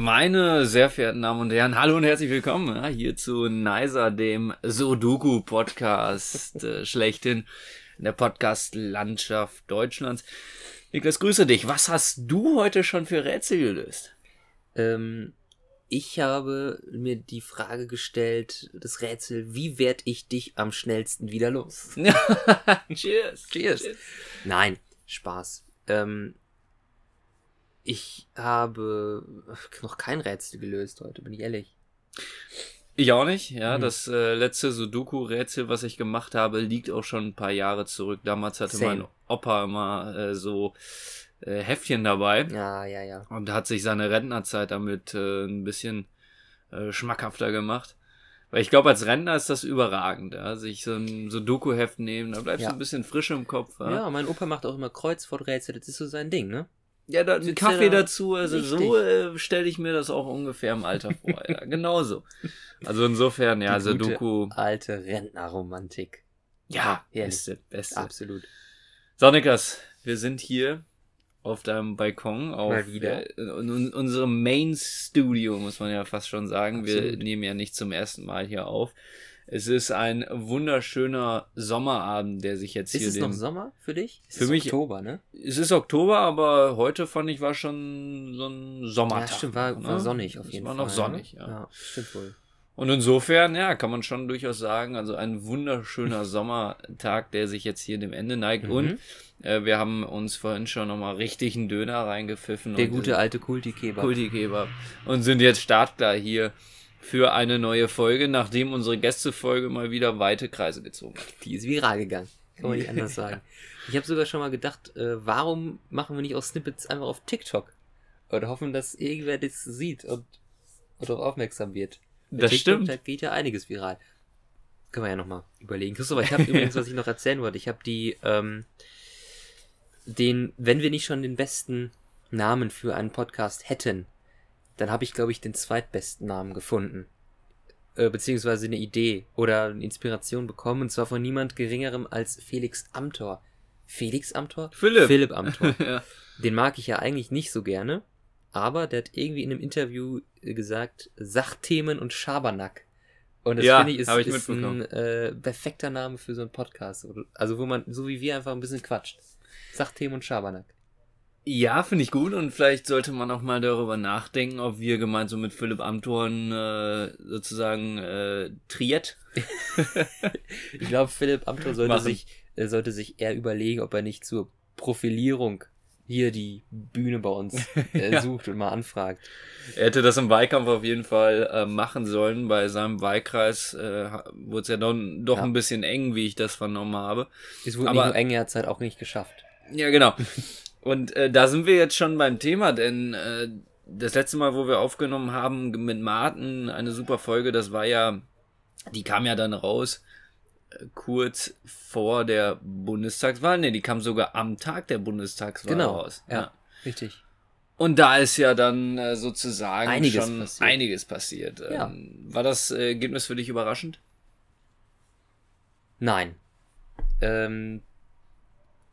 [0.00, 4.54] Meine sehr verehrten Damen und Herren, hallo und herzlich willkommen ja, hier zu Nicer, dem
[4.62, 7.48] Sudoku-Podcast äh, schlechthin
[7.98, 10.22] in der Podcast-Landschaft Deutschlands.
[10.92, 11.66] Niklas, grüße dich.
[11.66, 14.14] Was hast du heute schon für Rätsel gelöst?
[14.76, 15.32] Ähm,
[15.88, 21.50] ich habe mir die Frage gestellt, das Rätsel, wie werd ich dich am schnellsten wieder
[21.50, 21.96] los?
[22.94, 23.48] Cheers.
[23.48, 23.84] Cheers.
[24.44, 25.64] Nein, Spaß.
[25.88, 26.36] Ähm,
[27.88, 29.24] ich habe
[29.82, 31.74] noch kein Rätsel gelöst heute, bin ich ehrlich.
[32.96, 33.74] Ich auch nicht, ja.
[33.76, 33.80] Hm.
[33.80, 38.20] Das äh, letzte Sudoku-Rätsel, was ich gemacht habe, liegt auch schon ein paar Jahre zurück.
[38.24, 38.96] Damals hatte Same.
[38.96, 40.74] mein Opa immer äh, so
[41.40, 43.26] äh, Heftchen dabei Ja, ja, ja.
[43.30, 46.06] und hat sich seine Rentnerzeit damit äh, ein bisschen
[46.72, 47.94] äh, schmackhafter gemacht.
[48.50, 50.56] Weil ich glaube, als Rentner ist das überragend, ja.
[50.56, 52.70] Sich so ein Sudoku-Heft nehmen, da bleibst Ja.
[52.70, 53.78] du ein bisschen frisch im Kopf.
[53.80, 56.66] Ja, Ja, mein Opa macht auch immer Kreuzworträtsel, das ist so sein Ding, ne?
[57.08, 60.84] Ja da, ein Kaffee dazu, also so äh, stelle ich mir das auch ungefähr im
[60.84, 61.42] Alter vor.
[61.48, 62.22] ja, genauso.
[62.84, 64.48] Also insofern, ja, Die Sudoku.
[64.50, 66.22] Alte Rentnerromantik.
[66.68, 67.34] Ja, herrlich.
[67.34, 67.96] beste, beste.
[67.96, 68.42] Absolut.
[69.16, 70.84] So, Niklas, wir sind hier
[71.42, 73.38] auf deinem Balkon, auf Mal wieder.
[73.38, 76.84] äh, unserem Main Studio, muss man ja fast schon sagen.
[76.84, 77.18] Wir Absolut.
[77.20, 78.92] nehmen ja nicht zum ersten Mal hier auf.
[79.50, 83.22] Es ist ein wunderschöner Sommerabend, der sich jetzt Ist hier es dem...
[83.22, 84.20] noch Sommer für dich?
[84.28, 85.20] Es Für ist mich- Oktober, ne?
[85.32, 89.30] es ist Oktober, aber heute fand ich war schon so ein Sommertag.
[89.30, 90.00] Ja, stimmt, war, war ne?
[90.00, 90.84] sonnig auf Es jeden war Fall.
[90.84, 91.40] noch sonnig, ne?
[91.40, 91.48] ja.
[91.48, 91.68] ja.
[91.72, 92.34] Stimmt wohl.
[92.76, 97.80] Und insofern, ja, kann man schon durchaus sagen, also ein wunderschöner Sommertag, der sich jetzt
[97.80, 98.64] hier dem Ende neigt.
[98.64, 98.70] Mhm.
[98.70, 98.98] Und
[99.42, 102.76] äh, wir haben uns vorhin schon nochmal richtig einen Döner reingepfiffen.
[102.76, 104.04] Der gute äh, alte Kulti-Kebab.
[104.04, 104.68] Kulti-Kebab.
[105.06, 106.52] Und sind jetzt startklar hier
[107.08, 111.24] für eine neue Folge, nachdem unsere Gästefolge mal wieder weite Kreise gezogen hat.
[111.42, 112.28] Die ist viral gegangen.
[112.56, 113.40] Kann man nicht anders sagen.
[113.88, 117.24] Ich habe sogar schon mal gedacht, äh, warum machen wir nicht auch Snippets einfach auf
[117.24, 117.72] TikTok?
[118.28, 120.26] Oder hoffen, dass irgendwer das sieht und,
[120.98, 121.98] und darauf aufmerksam wird.
[122.30, 122.88] Bei Das TikTok, stimmt.
[122.90, 123.98] Da geht ja einiges viral.
[124.92, 125.96] Können wir ja nochmal überlegen.
[125.96, 128.66] Christopher, ich habe übrigens, was ich noch erzählen wollte, ich habe die, ähm,
[130.04, 131.90] den, wenn wir nicht schon den besten
[132.30, 134.04] Namen für einen Podcast hätten,
[134.78, 137.06] dann habe ich, glaube ich, den zweitbesten Namen gefunden.
[137.94, 142.86] Äh, beziehungsweise eine Idee oder eine Inspiration bekommen, und zwar von niemand geringerem als Felix
[142.92, 143.42] Amthor.
[143.86, 144.70] Felix Amthor?
[144.72, 145.06] Philipp.
[145.06, 145.74] Philipp Amthor.
[145.80, 146.04] ja.
[146.38, 148.02] Den mag ich ja eigentlich nicht so gerne,
[148.52, 152.84] aber der hat irgendwie in einem Interview gesagt, Sachthemen und Schabernack.
[153.42, 156.52] Und das Ja, finde ich ist, ich ist ein äh, perfekter Name für so einen
[156.52, 157.06] Podcast.
[157.34, 159.18] Also wo man, so wie wir einfach ein bisschen quatscht.
[159.72, 160.66] Sachthemen und Schabernack.
[161.50, 165.40] Ja, finde ich gut und vielleicht sollte man auch mal darüber nachdenken, ob wir gemeinsam
[165.40, 169.16] mit Philipp Amthorn äh, sozusagen äh, triert.
[170.72, 172.04] Ich glaube, Philipp Amthor sollte Machen.
[172.04, 172.26] sich,
[172.56, 175.64] äh, sollte sich eher überlegen, ob er nicht zur Profilierung
[176.06, 177.54] hier die Bühne bei uns
[177.94, 178.20] äh, Ja.
[178.20, 179.20] sucht und mal anfragt.
[179.76, 182.48] Er hätte das im Wahlkampf auf jeden Fall äh, machen sollen.
[182.48, 185.44] Bei seinem Wahlkreis äh, wurde es ja doch, doch Ja.
[185.44, 187.26] ein bisschen eng, wie ich das vernommen habe.
[187.64, 189.44] Es wurde Aber- nicht nur eng, er hat es halt auch nicht geschafft.
[189.72, 190.14] Ja, genau.
[190.80, 193.48] Und äh, da sind wir jetzt schon beim Thema, denn äh,
[193.86, 198.20] das letzte Mal, wo wir aufgenommen haben mit Martin, eine super Folge, das war ja,
[198.94, 200.02] die kam ja dann raus
[200.70, 203.58] äh, kurz vor der Bundestagswahl.
[203.58, 206.22] Ne, die kam sogar am Tag der Bundestagswahl Genau, raus.
[206.30, 206.52] ja.
[206.84, 207.22] Richtig.
[207.76, 210.68] Und da ist ja dann äh, sozusagen Einiges schon passiert.
[210.68, 211.60] einiges passiert.
[211.60, 211.86] Ja.
[211.86, 214.00] Ähm, war das äh, Ergebnis für dich überraschend?
[216.00, 216.34] Nein.
[217.20, 217.82] Ähm,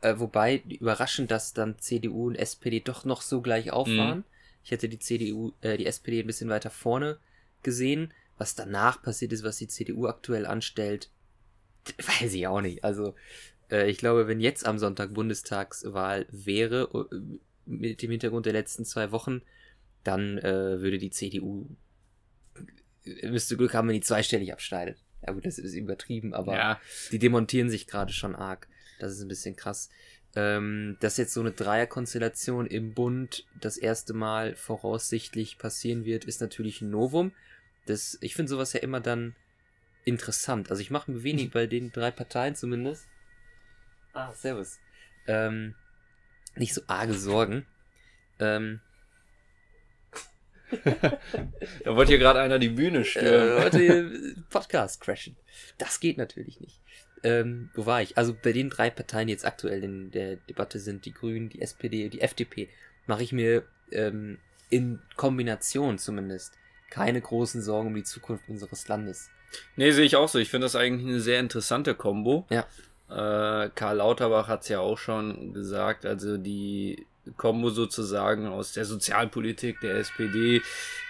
[0.06, 3.98] äh, wobei, überraschend, dass dann CDU und SPD doch noch so gleich auf Mhm.
[3.98, 4.24] waren.
[4.64, 7.18] Ich hätte die CDU, äh, die SPD ein bisschen weiter vorne
[7.62, 8.12] gesehen.
[8.38, 11.10] Was danach passiert ist, was die CDU aktuell anstellt,
[12.20, 12.84] weiß ich auch nicht.
[12.84, 13.14] Also,
[13.70, 18.84] äh, ich glaube, wenn jetzt am Sonntag Bundestagswahl wäre, äh, mit dem Hintergrund der letzten
[18.84, 19.42] zwei Wochen,
[20.04, 21.66] dann äh, würde die CDU,
[23.04, 24.98] äh, müsste Glück haben, wenn die zweistellig abschneidet.
[25.26, 26.80] Ja gut, das ist übertrieben, aber ja.
[27.10, 28.68] die demontieren sich gerade schon arg.
[28.98, 29.90] Das ist ein bisschen krass.
[30.34, 36.40] Ähm, dass jetzt so eine Dreierkonstellation im Bund das erste Mal voraussichtlich passieren wird, ist
[36.40, 37.32] natürlich ein Novum.
[37.86, 39.34] Das, ich finde sowas ja immer dann
[40.04, 40.70] interessant.
[40.70, 43.06] Also ich mache mir wenig bei den drei Parteien zumindest.
[44.12, 44.78] Ah, servus.
[45.26, 45.74] Ähm,
[46.54, 47.66] nicht so arge Sorgen.
[48.38, 48.80] Ähm,
[51.84, 53.62] Da wollte hier gerade einer die Bühne äh, stören.
[53.62, 55.36] heute hier Podcast crashen.
[55.78, 56.80] Das geht natürlich nicht.
[57.22, 58.18] Ähm, wo war ich?
[58.18, 61.62] Also bei den drei Parteien, die jetzt aktuell in der Debatte sind, die Grünen, die
[61.62, 62.68] SPD, die FDP,
[63.06, 66.54] mache ich mir ähm, in Kombination zumindest
[66.90, 69.30] keine großen Sorgen um die Zukunft unseres Landes.
[69.76, 70.38] Nee, sehe ich auch so.
[70.38, 72.46] Ich finde das eigentlich eine sehr interessante Kombo.
[72.50, 72.66] Ja.
[73.08, 78.84] Äh, Karl Lauterbach hat es ja auch schon gesagt, also die Kombo sozusagen aus der
[78.84, 80.62] Sozialpolitik der SPD,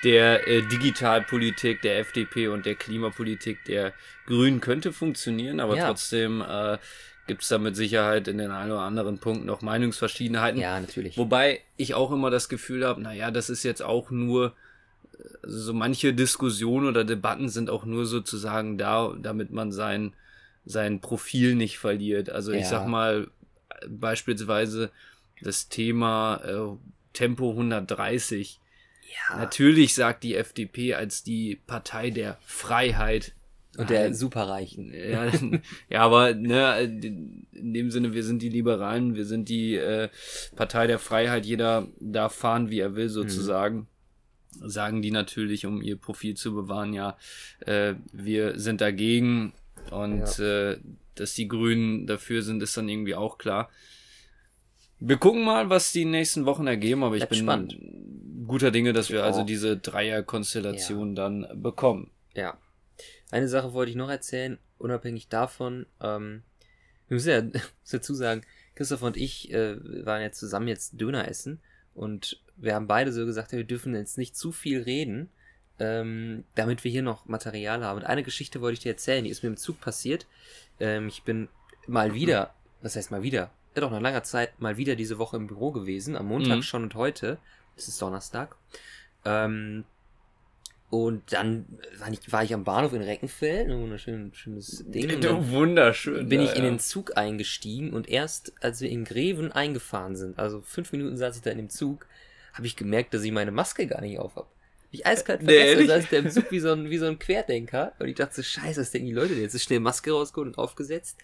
[0.04, 3.92] der äh, Digitalpolitik der FDP und der Klimapolitik der
[4.26, 5.88] Grünen könnte funktionieren, aber Ja.
[5.88, 6.78] trotzdem äh,
[7.26, 10.60] gibt es da mit Sicherheit in den einen oder anderen Punkten noch Meinungsverschiedenheiten.
[10.60, 11.18] Ja, natürlich.
[11.18, 14.54] Wobei ich auch immer das Gefühl habe, naja, das ist jetzt auch nur,
[15.42, 20.12] also so manche Diskussionen oder Debatten sind auch nur sozusagen da, damit man sein,
[20.64, 22.30] sein Profil nicht verliert.
[22.30, 22.68] Also ich Ja.
[22.70, 23.28] sag mal,
[23.88, 24.90] beispielsweise
[25.40, 26.76] das Thema äh,
[27.12, 28.60] Tempo 130.
[29.02, 29.38] ja.
[29.38, 33.34] Natürlich sagt die FDP als die Partei der Freiheit.
[33.76, 34.92] Und der Superreichen.
[35.10, 35.30] ja,
[35.90, 40.08] ja, aber ne, in dem Sinne, wir sind die Liberalen, wir sind die äh,
[40.54, 43.86] Partei der Freiheit, jeder darf fahren, wie er will, sozusagen.
[44.62, 47.18] Sagen die natürlich, um ihr Profil zu bewahren, ja,
[47.60, 49.52] äh, wir sind dagegen
[49.90, 50.78] und äh,
[51.14, 53.70] dass die Grünen dafür sind, ist dann irgendwie auch klar.
[54.98, 57.76] Wir gucken mal, was die nächsten Wochen ergeben, aber ich Bleibt bin spannend.
[58.46, 62.10] guter Dinge, dass wir also diese Dreierkonstellation dann bekommen.
[62.34, 62.56] Ja.
[63.30, 65.86] Eine Sache wollte ich noch erzählen, unabhängig davon.
[66.00, 66.42] Ähm,
[67.08, 67.60] wir müssen ja
[67.90, 68.42] dazu sagen,
[68.74, 69.76] Christoph und ich äh,
[70.06, 71.60] waren ja zusammen jetzt Döner essen
[71.94, 75.30] und wir haben beide so gesagt, ja, wir dürfen jetzt nicht zu viel reden,
[75.78, 77.98] ähm, damit wir hier noch Material haben.
[77.98, 80.26] Und eine Geschichte wollte ich dir erzählen, die ist mir im Zug passiert.
[80.80, 81.48] Ähm, ich bin
[81.86, 83.50] mal wieder, was heißt mal wieder?
[83.80, 86.62] Doch, nach langer Zeit mal wieder diese Woche im Büro gewesen, am Montag Mhm.
[86.62, 87.38] schon und heute.
[87.76, 88.56] Es ist Donnerstag.
[89.24, 89.84] Ähm,
[90.88, 91.66] und dann
[91.98, 95.20] war ich, war ich am Bahnhof in Reckenfeld, ein wunderschön, schönes Ding.
[95.20, 96.28] Dann wunderschön.
[96.28, 100.62] bin ich in den Zug eingestiegen und erst als wir in Greven eingefahren sind, also
[100.62, 102.06] fünf Minuten saß ich da in dem Zug,
[102.54, 104.46] habe ich gemerkt, dass ich meine Maske gar nicht auf habe.
[104.92, 105.88] Ich eiskalt Nee, vergessen, ehrlich?
[105.88, 108.42] saß da im Zug wie so ein, wie so ein Querdenker und ich dachte, so,
[108.44, 109.42] scheiße, was denken die Leute denn?
[109.42, 111.18] Jetzt ist schnell Maske rausgeholt und aufgesetzt.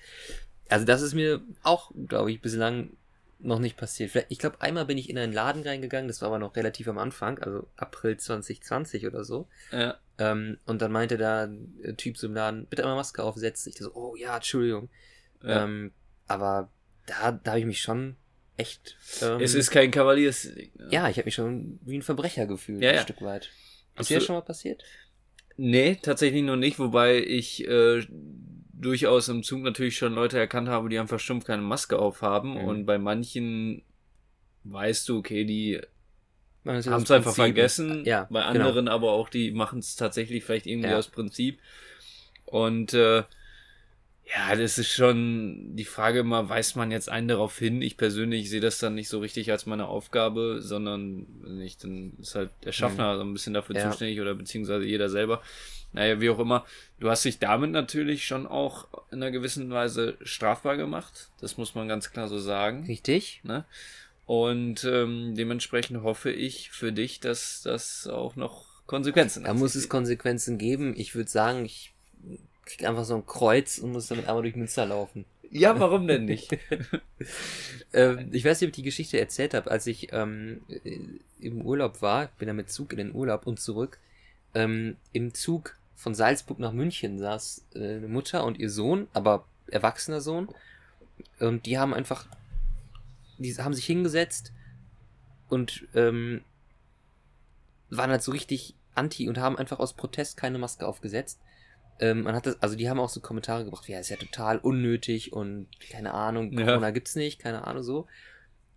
[0.68, 2.90] Also das ist mir auch, glaube ich, bislang
[3.38, 4.10] noch nicht passiert.
[4.10, 6.88] Vielleicht, ich glaube, einmal bin ich in einen Laden reingegangen, das war aber noch relativ
[6.88, 9.48] am Anfang, also April 2020 oder so.
[9.72, 9.98] Ja.
[10.18, 13.72] Ähm, und dann meinte da ein Typ so im Laden, bitte einmal Maske aufsetzen.
[13.72, 14.88] Ich so, oh ja, Entschuldigung.
[15.42, 15.64] Ja.
[15.64, 15.92] Ähm,
[16.28, 16.70] aber
[17.06, 18.16] da, da habe ich mich schon
[18.56, 18.96] echt.
[19.20, 20.78] Ähm, es ist kein Kavaliersdelikt.
[20.78, 20.88] Ne?
[20.90, 23.02] ja, ich habe mich schon wie ein Verbrecher gefühlt, Ja, ein ja.
[23.02, 23.50] Stück weit.
[23.98, 24.84] Ist dir das schon mal passiert?
[25.56, 28.06] Nee, tatsächlich noch nicht, wobei ich äh,
[28.82, 32.50] durchaus im Zug natürlich schon Leute erkannt habe, die einfach stumpf keine Maske aufhaben.
[32.50, 32.64] Mhm.
[32.64, 33.82] Und bei manchen
[34.64, 35.80] weißt du, okay, die
[36.64, 37.34] haben es einfach Prinzip.
[37.34, 38.04] vergessen.
[38.04, 38.66] Ja, bei genau.
[38.66, 40.98] anderen aber auch, die machen es tatsächlich vielleicht irgendwie Ja.
[40.98, 41.58] aus Prinzip.
[42.44, 43.22] Und äh,
[44.34, 47.82] ja, das ist schon die Frage immer, weist man jetzt einen darauf hin?
[47.82, 52.34] Ich persönlich sehe das dann nicht so richtig als meine Aufgabe, sondern nicht, dann ist
[52.34, 53.90] halt der Schaffner so ein bisschen dafür Ja.
[53.90, 55.42] zuständig oder beziehungsweise jeder selber.
[55.92, 56.64] Naja, wie auch immer.
[57.00, 61.28] Du hast dich damit natürlich schon auch in einer gewissen Weise strafbar gemacht.
[61.40, 62.84] Das muss man ganz klar so sagen.
[62.86, 63.40] Richtig?
[63.44, 63.66] Ne?
[64.24, 69.56] Und ähm, dementsprechend hoffe ich für dich, dass das auch noch Konsequenzen Da hat.
[69.58, 70.94] muss es Konsequenzen geben.
[70.96, 71.92] Ich würde sagen, ich
[72.64, 75.24] krieg einfach so ein Kreuz und muss damit einmal durch Münster laufen.
[75.50, 76.56] Ja, warum denn nicht?
[77.94, 80.98] Ähm, ich weiß nicht, ob ich die Geschichte erzählt habe, als ich ähm, äh,
[81.40, 83.98] im Urlaub war, bin da mit Zug in den Urlaub und zurück.
[84.54, 89.44] Ähm, Im Zug von Salzburg nach München saß äh, eine Mutter und ihr Sohn, aber
[89.66, 90.48] erwachsener Sohn.
[91.38, 92.26] Und die haben einfach,
[93.36, 94.52] die haben sich hingesetzt
[95.50, 96.40] und ähm,
[97.90, 101.38] waren halt so richtig anti und haben einfach aus Protest keine Maske aufgesetzt.
[102.02, 104.58] Ähm, man hat das, also die haben auch so Kommentare gebracht, ja, ist ja total
[104.58, 106.66] unnötig und keine Ahnung, Ja.
[106.66, 108.06] Corona gibt's nicht, keine Ahnung so.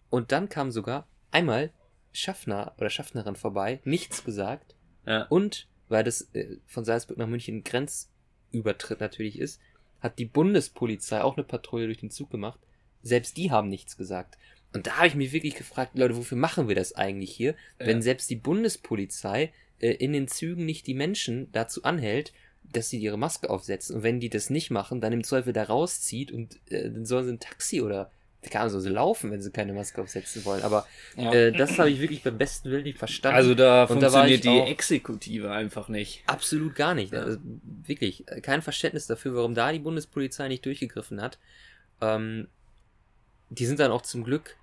[0.10, 1.72] Und dann kam sogar einmal
[2.14, 4.76] Schaffner oder Schaffnerin vorbei, nichts gesagt.
[5.06, 5.24] ja.
[5.24, 9.60] Und weil das äh, von Salzburg nach München Grenzübertritt natürlich ist,
[10.00, 12.60] hat die Bundespolizei auch eine Patrouille durch den Zug gemacht.
[13.02, 14.38] Selbst die haben nichts gesagt.
[14.74, 17.98] Und da habe ich mich wirklich gefragt, Leute, wofür machen wir das eigentlich hier, wenn
[17.98, 18.02] Ja.
[18.04, 22.34] selbst die Bundespolizei äh, in den Zügen nicht die Menschen dazu anhält,
[22.72, 23.98] dass sie ihre Maske aufsetzen.
[23.98, 27.26] Und wenn die das nicht machen, dann im Zweifel da rauszieht und äh, dann sollen
[27.26, 28.12] sie ein Taxi oder
[28.54, 30.62] Ahnung, sollen sie laufen, wenn sie keine Maske aufsetzen wollen.
[30.62, 31.34] Aber Ja.
[31.34, 33.36] äh, das habe ich wirklich beim besten Willen nicht verstanden.
[33.36, 36.24] also da Und da funktioniert ich die Exekutive einfach nicht.
[36.28, 37.14] Absolut gar nicht.
[37.14, 37.24] Ja.
[37.24, 37.40] Also,
[37.86, 41.40] wirklich, äh, kein Verständnis dafür, warum da die Bundespolizei nicht durchgegriffen hat.
[42.02, 42.48] Ähm,
[43.50, 44.58] die sind dann auch zum Glück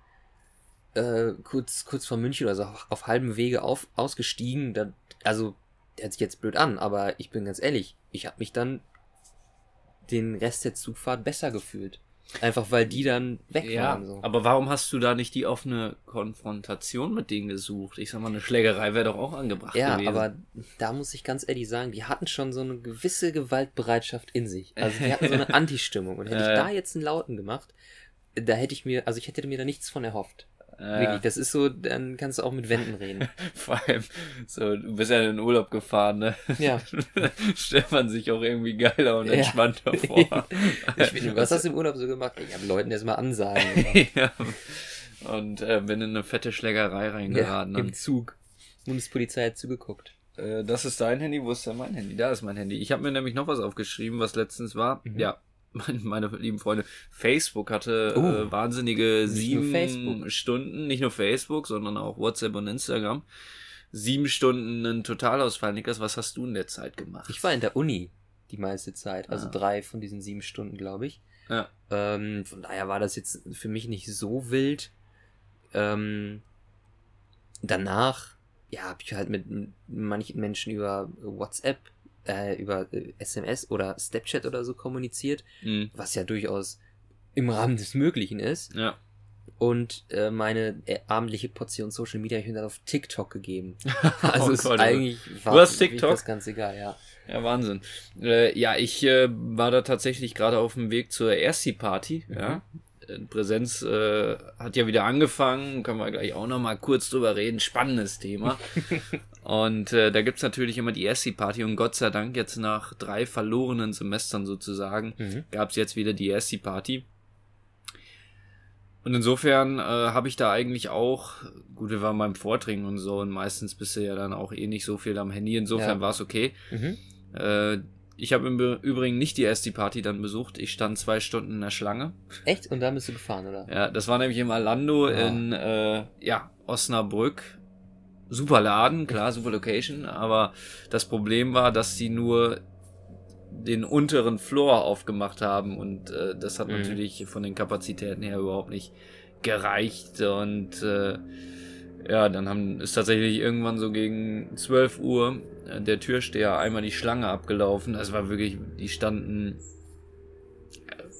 [0.93, 4.73] äh, kurz, kurz vor München oder so auf, auf halbem Wege auf, ausgestiegen.
[4.73, 4.93] Da,
[5.23, 5.55] also,
[5.99, 8.81] hört sich jetzt blöd an, aber ich bin ganz ehrlich, ich habe mich dann
[10.11, 11.99] den Rest der Zugfahrt besser gefühlt.
[12.41, 14.05] Einfach weil die dann weg Ja, waren.
[14.05, 14.19] So.
[14.23, 17.97] aber warum hast du da nicht die offene Konfrontation mit denen gesucht?
[17.99, 20.07] Ich sag mal, eine Schlägerei wäre doch auch angebracht Ja, gewesen.
[20.07, 20.35] aber
[20.77, 24.71] da muss ich ganz ehrlich sagen, die hatten schon so eine gewisse Gewaltbereitschaft in sich.
[24.75, 26.17] Also die hatten so eine Anti-Stimmung.
[26.17, 26.63] Und hätte Ja, ich ja.
[26.63, 27.73] da jetzt einen Lauten gemacht,
[28.35, 30.47] da hätte ich mir, also ich hätte mir da nichts von erhofft.
[30.79, 33.27] Wirklich, das ist so, dann kannst du auch mit Wänden reden.
[33.55, 34.03] Vor allem,
[34.47, 36.35] so, du bist ja in den Urlaub gefahren, ne?
[36.59, 36.81] Ja.
[37.55, 39.33] Stellt man sich auch irgendwie geiler und Ja.
[39.33, 40.47] entspannter vor.
[40.97, 42.33] Ich finde, was hast du im Urlaub so gemacht?
[42.47, 43.61] Ich habe Leuten erstmal ansagen.
[44.15, 44.31] ja.
[45.25, 47.75] Und äh, bin in eine fette Schlägerei reingeraten.
[47.75, 48.35] Im Zug.
[48.85, 50.13] Bundespolizei hat zugeguckt.
[50.35, 52.15] Äh, das ist dein Handy, wo ist denn mein Handy?
[52.17, 52.77] Da ist mein Handy.
[52.79, 55.01] Ich habe mir nämlich noch was aufgeschrieben, was letztens war.
[55.05, 55.19] Mhm.
[55.19, 55.37] Ja,
[55.73, 58.21] meine, meine lieben Freunde, Facebook hatte Oh.
[58.21, 60.31] äh, wahnsinnige sieben Facebook.
[60.31, 63.23] Stunden, nicht nur Facebook, sondern auch WhatsApp und Instagram.
[63.91, 65.73] Sieben Stunden einen Totalausfall.
[65.73, 67.29] Niklas, was hast du in der Zeit gemacht?
[67.29, 68.09] Ich war in der Uni
[68.51, 69.29] die meiste Zeit.
[69.29, 69.51] Also Ah.
[69.51, 71.21] drei von diesen sieben Stunden, glaube ich.
[71.49, 71.69] Ja.
[71.91, 74.91] Ähm, von daher war das jetzt für mich nicht so wild.
[75.73, 76.41] Ähm,
[77.61, 78.35] danach,
[78.69, 79.45] ja, habe ich halt mit
[79.87, 81.77] manchen Menschen über WhatsApp,
[82.27, 85.91] äh, über äh, SMS oder Snapchat oder so kommuniziert, Hm.
[85.93, 86.79] was ja durchaus
[87.35, 88.73] im Rahmen des Möglichen ist.
[88.75, 88.97] Ja.
[89.59, 93.77] Und äh, meine äh, abendliche Portion Social Media habe ich mir dann auf TikTok gegeben.
[94.21, 96.11] Also Oh ist Gott, eigentlich war Du hast wirklich TikTok?
[96.11, 96.97] das ganz egal, ja.
[97.27, 97.81] Ja, Wahnsinn.
[98.21, 102.25] Äh, ja, ich äh, war da tatsächlich gerade auf dem Weg zur Ersti-Party.
[102.29, 102.61] Ja.
[103.07, 107.59] Äh, Präsenz äh, hat ja wieder angefangen, können wir gleich auch nochmal kurz drüber reden.
[107.59, 108.57] Spannendes Thema.
[109.43, 113.25] und äh, da gibt's natürlich immer die Ersti-Party und Gott sei Dank jetzt nach drei
[113.25, 115.43] verlorenen Semestern sozusagen Mhm.
[115.51, 117.03] gab's jetzt wieder die Ersti-Party.
[119.03, 121.33] Und insofern äh, habe ich da eigentlich auch,
[121.75, 124.65] gut, wir waren beim Vortrinken und so und meistens bist du ja dann auch eh
[124.67, 125.99] nicht so viel am Handy, insofern Ja.
[126.01, 126.53] war's okay.
[126.71, 126.97] Mhm.
[127.33, 127.79] Äh,
[128.15, 130.57] ich habe im Übrigen nicht die erste Party dann besucht.
[130.57, 132.13] Ich stand zwei Stunden in der Schlange.
[132.45, 132.67] Echt?
[132.67, 133.67] Und da bist du gefahren, oder?
[133.71, 135.27] Ja, das war nämlich im Alando Ja.
[135.27, 137.43] in äh, ja, Osnabrück.
[138.29, 140.53] Super Laden, klar, super Location, aber
[140.89, 142.61] das Problem war, dass sie nur
[143.51, 146.73] den unteren Floor aufgemacht haben und äh, das hat Mhm.
[146.73, 148.91] natürlich von den Kapazitäten her überhaupt nicht
[149.43, 151.17] gereicht und äh,
[152.09, 156.91] ja, dann haben, ist tatsächlich irgendwann so gegen 12 Uhr äh, der Türsteher einmal die
[156.91, 157.93] Schlange abgelaufen.
[157.93, 159.59] Das war wirklich, die standen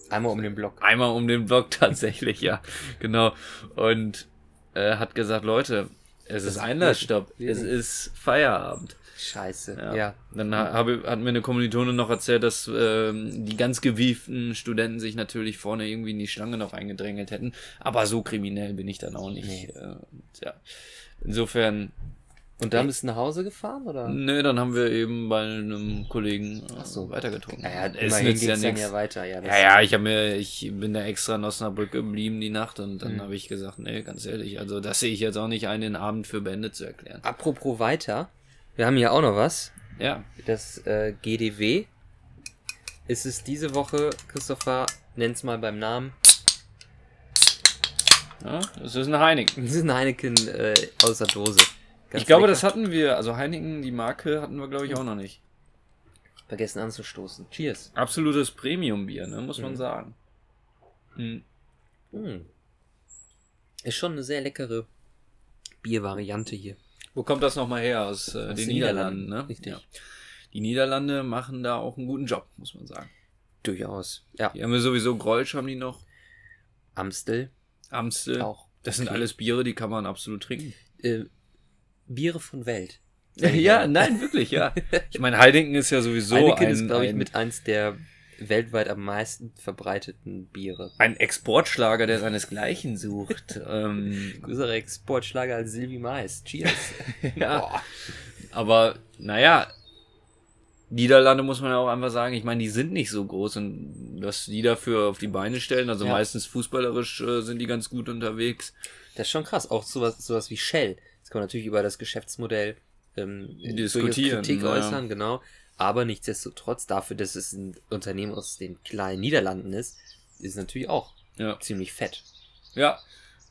[0.09, 0.73] Einmal um den Block.
[0.81, 2.61] einmal um den Block tatsächlich, ja,
[2.99, 3.33] genau.
[3.75, 4.27] Und
[4.75, 5.89] äh, hat gesagt, Leute,
[6.25, 8.95] es ist ist Einlassstopp, es ist Feierabend.
[9.23, 9.77] Scheiße.
[9.79, 9.95] Ja.
[9.95, 10.13] Ja.
[10.33, 14.99] Dann ha- habe, hat mir eine Kommilitone noch erzählt, dass ähm, die ganz gewieften Studenten
[14.99, 17.53] sich natürlich vorne irgendwie in die Schlange noch eingedrängelt hätten.
[17.79, 19.47] Aber so kriminell bin ich dann auch nicht.
[19.47, 19.71] Nee.
[19.75, 19.95] Äh,
[20.45, 20.53] ja.
[21.25, 21.91] Insofern,
[22.61, 24.09] Und dann bist du nach Hause gefahren, oder?
[24.09, 27.09] ne, dann haben wir eben bei einem Kollegen äh, so.
[27.09, 27.63] weitergetrunken.
[27.63, 28.81] Naja, es nützt ja dann nichts.
[28.81, 29.25] ja weiter.
[29.25, 32.79] Ja, Ja, ja, ich habe mir, ich bin da extra in Osnabrück geblieben die Nacht
[32.79, 33.21] und dann Mhm.
[33.21, 35.95] habe ich gesagt, nee, ganz ehrlich, also das sehe ich jetzt auch nicht ein, den
[35.95, 37.19] Abend für beendet zu erklären.
[37.23, 38.29] Apropos weiter.
[38.75, 39.71] Wir haben hier auch noch was.
[39.99, 41.85] Ja, Das äh, GDW.
[43.07, 46.13] Ist es diese Woche, Christopher, nenn's mal beim Namen.
[48.43, 49.63] ja das ist ein Heineken.
[49.65, 51.59] Das ist ein Heineken äh, aus der Dose.
[52.09, 52.51] Ganz ich glaube, lecker.
[52.53, 55.41] das hatten wir, also Heineken, die Marke hatten wir, glaube ich, auch noch nicht.
[56.47, 57.49] Vergessen anzustoßen.
[57.49, 57.91] Cheers.
[57.95, 59.75] Absolutes Premium-Bier, ne, muss man Mhm.
[59.77, 60.15] sagen.
[61.15, 61.43] Mhm.
[62.11, 62.45] Mm.
[63.83, 64.85] Ist schon eine sehr leckere
[65.81, 66.75] Biervariante hier.
[67.13, 68.05] Wo kommt das nochmal her?
[68.05, 69.49] Aus, äh, Aus den den Niederlanden, Niederlanden, ne?
[69.49, 69.73] richtig.
[69.73, 69.81] Ja.
[70.53, 73.09] Die Niederlande machen da auch einen guten Job, muss man sagen.
[73.63, 74.25] Durchaus.
[74.37, 74.49] Ja.
[74.49, 76.01] Die haben wir sowieso Grolsch, haben die noch.
[76.95, 77.49] Amstel
[77.89, 78.41] Amstel.
[78.41, 78.67] auch.
[78.83, 79.15] Das sind Okay.
[79.15, 80.73] alles Biere, die kann man absolut trinken.
[81.01, 81.23] Äh,
[82.07, 82.99] Biere von Welt.
[83.41, 84.75] Ja, nein, wirklich, ja.
[85.11, 87.97] Ich meine, Heineken ist ja sowieso Heineken ein, ist, glaube ich, ein, mit eins der
[88.49, 90.91] weltweit am meisten verbreiteten Biere.
[90.97, 93.59] ein Exportschlager, der seinesgleichen sucht.
[93.67, 96.43] ähm, Größerer Exportschlager als Silvi Mais.
[96.43, 96.71] Cheers.
[97.35, 97.69] ja,
[98.51, 99.67] aber naja,
[100.89, 104.19] Niederlande muss man ja auch einfach sagen, ich meine, die sind nicht so groß und
[104.21, 106.11] was die dafür auf die Beine stellen, also Ja.
[106.11, 108.73] meistens fußballerisch äh, sind die ganz gut unterwegs.
[109.15, 109.71] Das ist schon krass.
[109.71, 110.97] Auch sowas, sowas wie Shell.
[111.21, 112.75] Das kann man natürlich über das Geschäftsmodell
[113.17, 114.69] ähm, Diskutieren, durchaus Kritik ja.
[114.71, 115.41] äußern, genau.
[115.77, 119.97] Aber nichtsdestotrotz, dafür, dass es ein Unternehmen aus den kleinen Niederlanden ist,
[120.39, 121.59] ist es natürlich auch Ja.
[121.59, 122.23] ziemlich fett.
[122.75, 122.99] Ja.